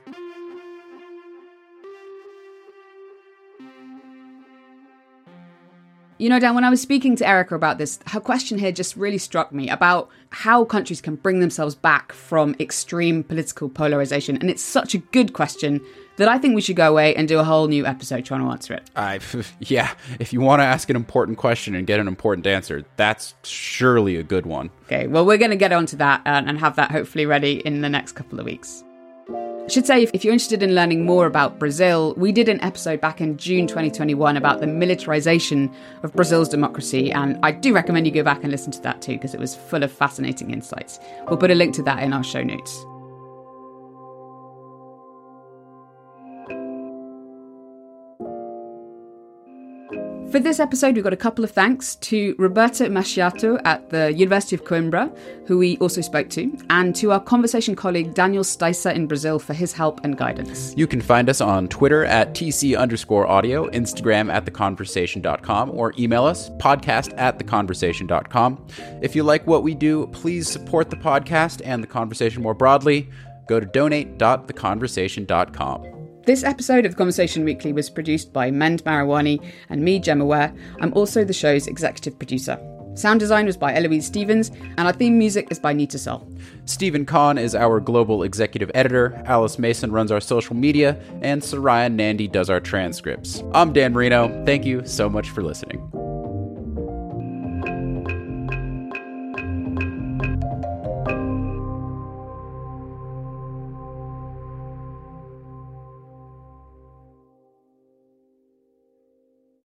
You 6.19 6.29
know, 6.29 6.39
Dan, 6.39 6.55
when 6.55 6.63
I 6.63 6.71
was 6.71 6.81
speaking 6.81 7.15
to 7.17 7.27
Erika 7.27 7.53
about 7.53 7.77
this, 7.77 7.99
her 8.07 8.19
question 8.19 8.57
here 8.57 8.71
just 8.71 8.95
really 8.95 9.19
struck 9.19 9.51
me 9.51 9.69
about 9.69 10.09
how 10.31 10.65
countries 10.65 10.99
can 10.99 11.15
bring 11.15 11.41
themselves 11.41 11.75
back 11.75 12.11
from 12.11 12.55
extreme 12.59 13.23
political 13.23 13.69
polarization. 13.69 14.35
And 14.37 14.49
it's 14.49 14.63
such 14.63 14.95
a 14.95 14.97
good 14.97 15.33
question 15.33 15.79
that 16.15 16.27
I 16.27 16.39
think 16.39 16.55
we 16.55 16.61
should 16.61 16.75
go 16.75 16.89
away 16.89 17.15
and 17.15 17.27
do 17.27 17.37
a 17.37 17.43
whole 17.43 17.67
new 17.67 17.85
episode 17.85 18.25
trying 18.25 18.41
to 18.41 18.47
answer 18.47 18.73
it. 18.73 18.89
I, 18.95 19.19
yeah, 19.59 19.93
if 20.19 20.33
you 20.33 20.41
want 20.41 20.59
to 20.61 20.65
ask 20.65 20.89
an 20.89 20.95
important 20.95 21.37
question 21.37 21.75
and 21.75 21.85
get 21.85 21.99
an 21.99 22.07
important 22.07 22.47
answer, 22.47 22.83
that's 22.95 23.35
surely 23.43 24.15
a 24.15 24.23
good 24.23 24.47
one. 24.47 24.71
Okay, 24.85 25.05
well, 25.05 25.23
we're 25.23 25.37
going 25.37 25.51
to 25.51 25.55
get 25.55 25.71
onto 25.71 25.97
that 25.97 26.21
uh, 26.25 26.41
and 26.47 26.57
have 26.57 26.77
that 26.77 26.89
hopefully 26.89 27.27
ready 27.27 27.59
in 27.59 27.81
the 27.81 27.89
next 27.89 28.13
couple 28.13 28.39
of 28.39 28.45
weeks. 28.45 28.83
I 29.67 29.69
should 29.69 29.85
say, 29.85 30.03
if 30.13 30.23
you're 30.23 30.31
interested 30.31 30.63
in 30.63 30.75
learning 30.75 31.03
more 31.03 31.25
about 31.25 31.59
Brazil, 31.59 32.13
we 32.15 32.31
did 32.31 32.47
an 32.47 32.63
episode 32.63 33.01
back 33.01 33.19
in 33.19 33.35
June 33.35 33.67
2021 33.67 34.37
about 34.37 34.61
the 34.61 34.65
militarization 34.65 35.69
of 36.03 36.13
Brazil's 36.13 36.47
democracy, 36.47 37.11
and 37.11 37.37
I 37.43 37.51
do 37.51 37.73
recommend 37.73 38.07
you 38.07 38.13
go 38.13 38.23
back 38.23 38.43
and 38.43 38.49
listen 38.49 38.71
to 38.71 38.81
that 38.83 39.01
too, 39.01 39.15
because 39.15 39.33
it 39.33 39.41
was 39.41 39.57
full 39.57 39.83
of 39.83 39.91
fascinating 39.91 40.51
insights. 40.51 41.01
We'll 41.27 41.35
put 41.35 41.51
a 41.51 41.55
link 41.55 41.75
to 41.75 41.83
that 41.83 42.01
in 42.01 42.13
our 42.13 42.23
show 42.23 42.43
notes. 42.43 42.85
For 50.31 50.39
this 50.39 50.59
episode, 50.59 50.95
we've 50.95 51.03
got 51.05 51.13
a 51.13 51.17
couple 51.17 51.45
of 51.45 51.51
thanks 51.51 51.95
to 51.95 52.35
Roberto 52.37 52.89
Macchiato 52.89 53.61
at 53.63 53.89
the 53.91 54.11
University 54.11 54.57
of 54.57 54.65
Coimbra, 54.65 55.17
who 55.47 55.57
we 55.57 55.77
also 55.77 56.01
spoke 56.01 56.27
to, 56.31 56.53
and 56.69 56.93
to 56.97 57.13
our 57.13 57.21
conversation 57.21 57.77
colleague 57.77 58.13
Daniel 58.13 58.43
Steiser 58.43 58.93
in 58.93 59.07
Brazil 59.07 59.39
for 59.39 59.53
his 59.53 59.71
help 59.71 60.03
and 60.03 60.17
guidance. 60.17 60.73
You 60.75 60.85
can 60.85 60.99
find 60.99 61.29
us 61.29 61.39
on 61.39 61.69
Twitter 61.69 62.03
at 62.03 62.33
TC 62.33 62.77
underscore 62.77 63.25
audio, 63.25 63.69
Instagram 63.69 64.29
at 64.29 64.43
theconversation.com, 64.43 65.71
or 65.71 65.93
email 65.97 66.25
us 66.25 66.49
podcast 66.57 67.13
at 67.17 67.39
theconversation.com. 67.39 68.67
If 69.01 69.15
you 69.15 69.23
like 69.23 69.47
what 69.47 69.63
we 69.63 69.75
do, 69.75 70.07
please 70.07 70.49
support 70.49 70.89
the 70.89 70.97
podcast 70.97 71.61
and 71.63 71.81
the 71.81 71.87
conversation 71.87 72.43
more 72.43 72.53
broadly. 72.53 73.09
Go 73.47 73.61
to 73.61 73.65
donate.theconversation.com. 73.65 75.96
This 76.27 76.43
episode 76.43 76.85
of 76.85 76.97
Conversation 76.97 77.45
Weekly 77.45 77.71
was 77.71 77.89
produced 77.89 78.33
by 78.33 78.51
Mend 78.51 78.83
Mariwany 78.83 79.41
and 79.69 79.81
me, 79.81 79.97
Gemma 79.97 80.25
Ware. 80.25 80.53
I'm 80.81 80.91
also 80.91 81.23
the 81.23 81.31
show's 81.31 81.67
executive 81.67 82.19
producer. 82.19 82.59
Sound 82.95 83.21
design 83.21 83.45
was 83.45 83.55
by 83.55 83.73
Eloise 83.73 84.07
Stevens, 84.07 84.49
and 84.49 84.81
our 84.81 84.91
theme 84.91 85.17
music 85.17 85.47
is 85.51 85.57
by 85.57 85.73
Neeta 85.73 85.97
Sarl. 85.97 86.27
Stephen 86.65 87.05
Khan 87.05 87.37
is 87.37 87.55
our 87.55 87.79
global 87.79 88.23
executive 88.23 88.69
editor, 88.75 89.23
Alice 89.25 89.57
Mason 89.57 89.89
runs 89.93 90.11
our 90.11 90.19
social 90.19 90.53
media, 90.53 91.01
and 91.21 91.41
Soraya 91.41 91.89
Nandi 91.89 92.27
does 92.27 92.49
our 92.49 92.59
transcripts. 92.59 93.41
I'm 93.53 93.71
Dan 93.71 93.93
Merino. 93.93 94.43
Thank 94.45 94.65
you 94.65 94.85
so 94.85 95.09
much 95.09 95.29
for 95.29 95.41
listening. 95.41 96.06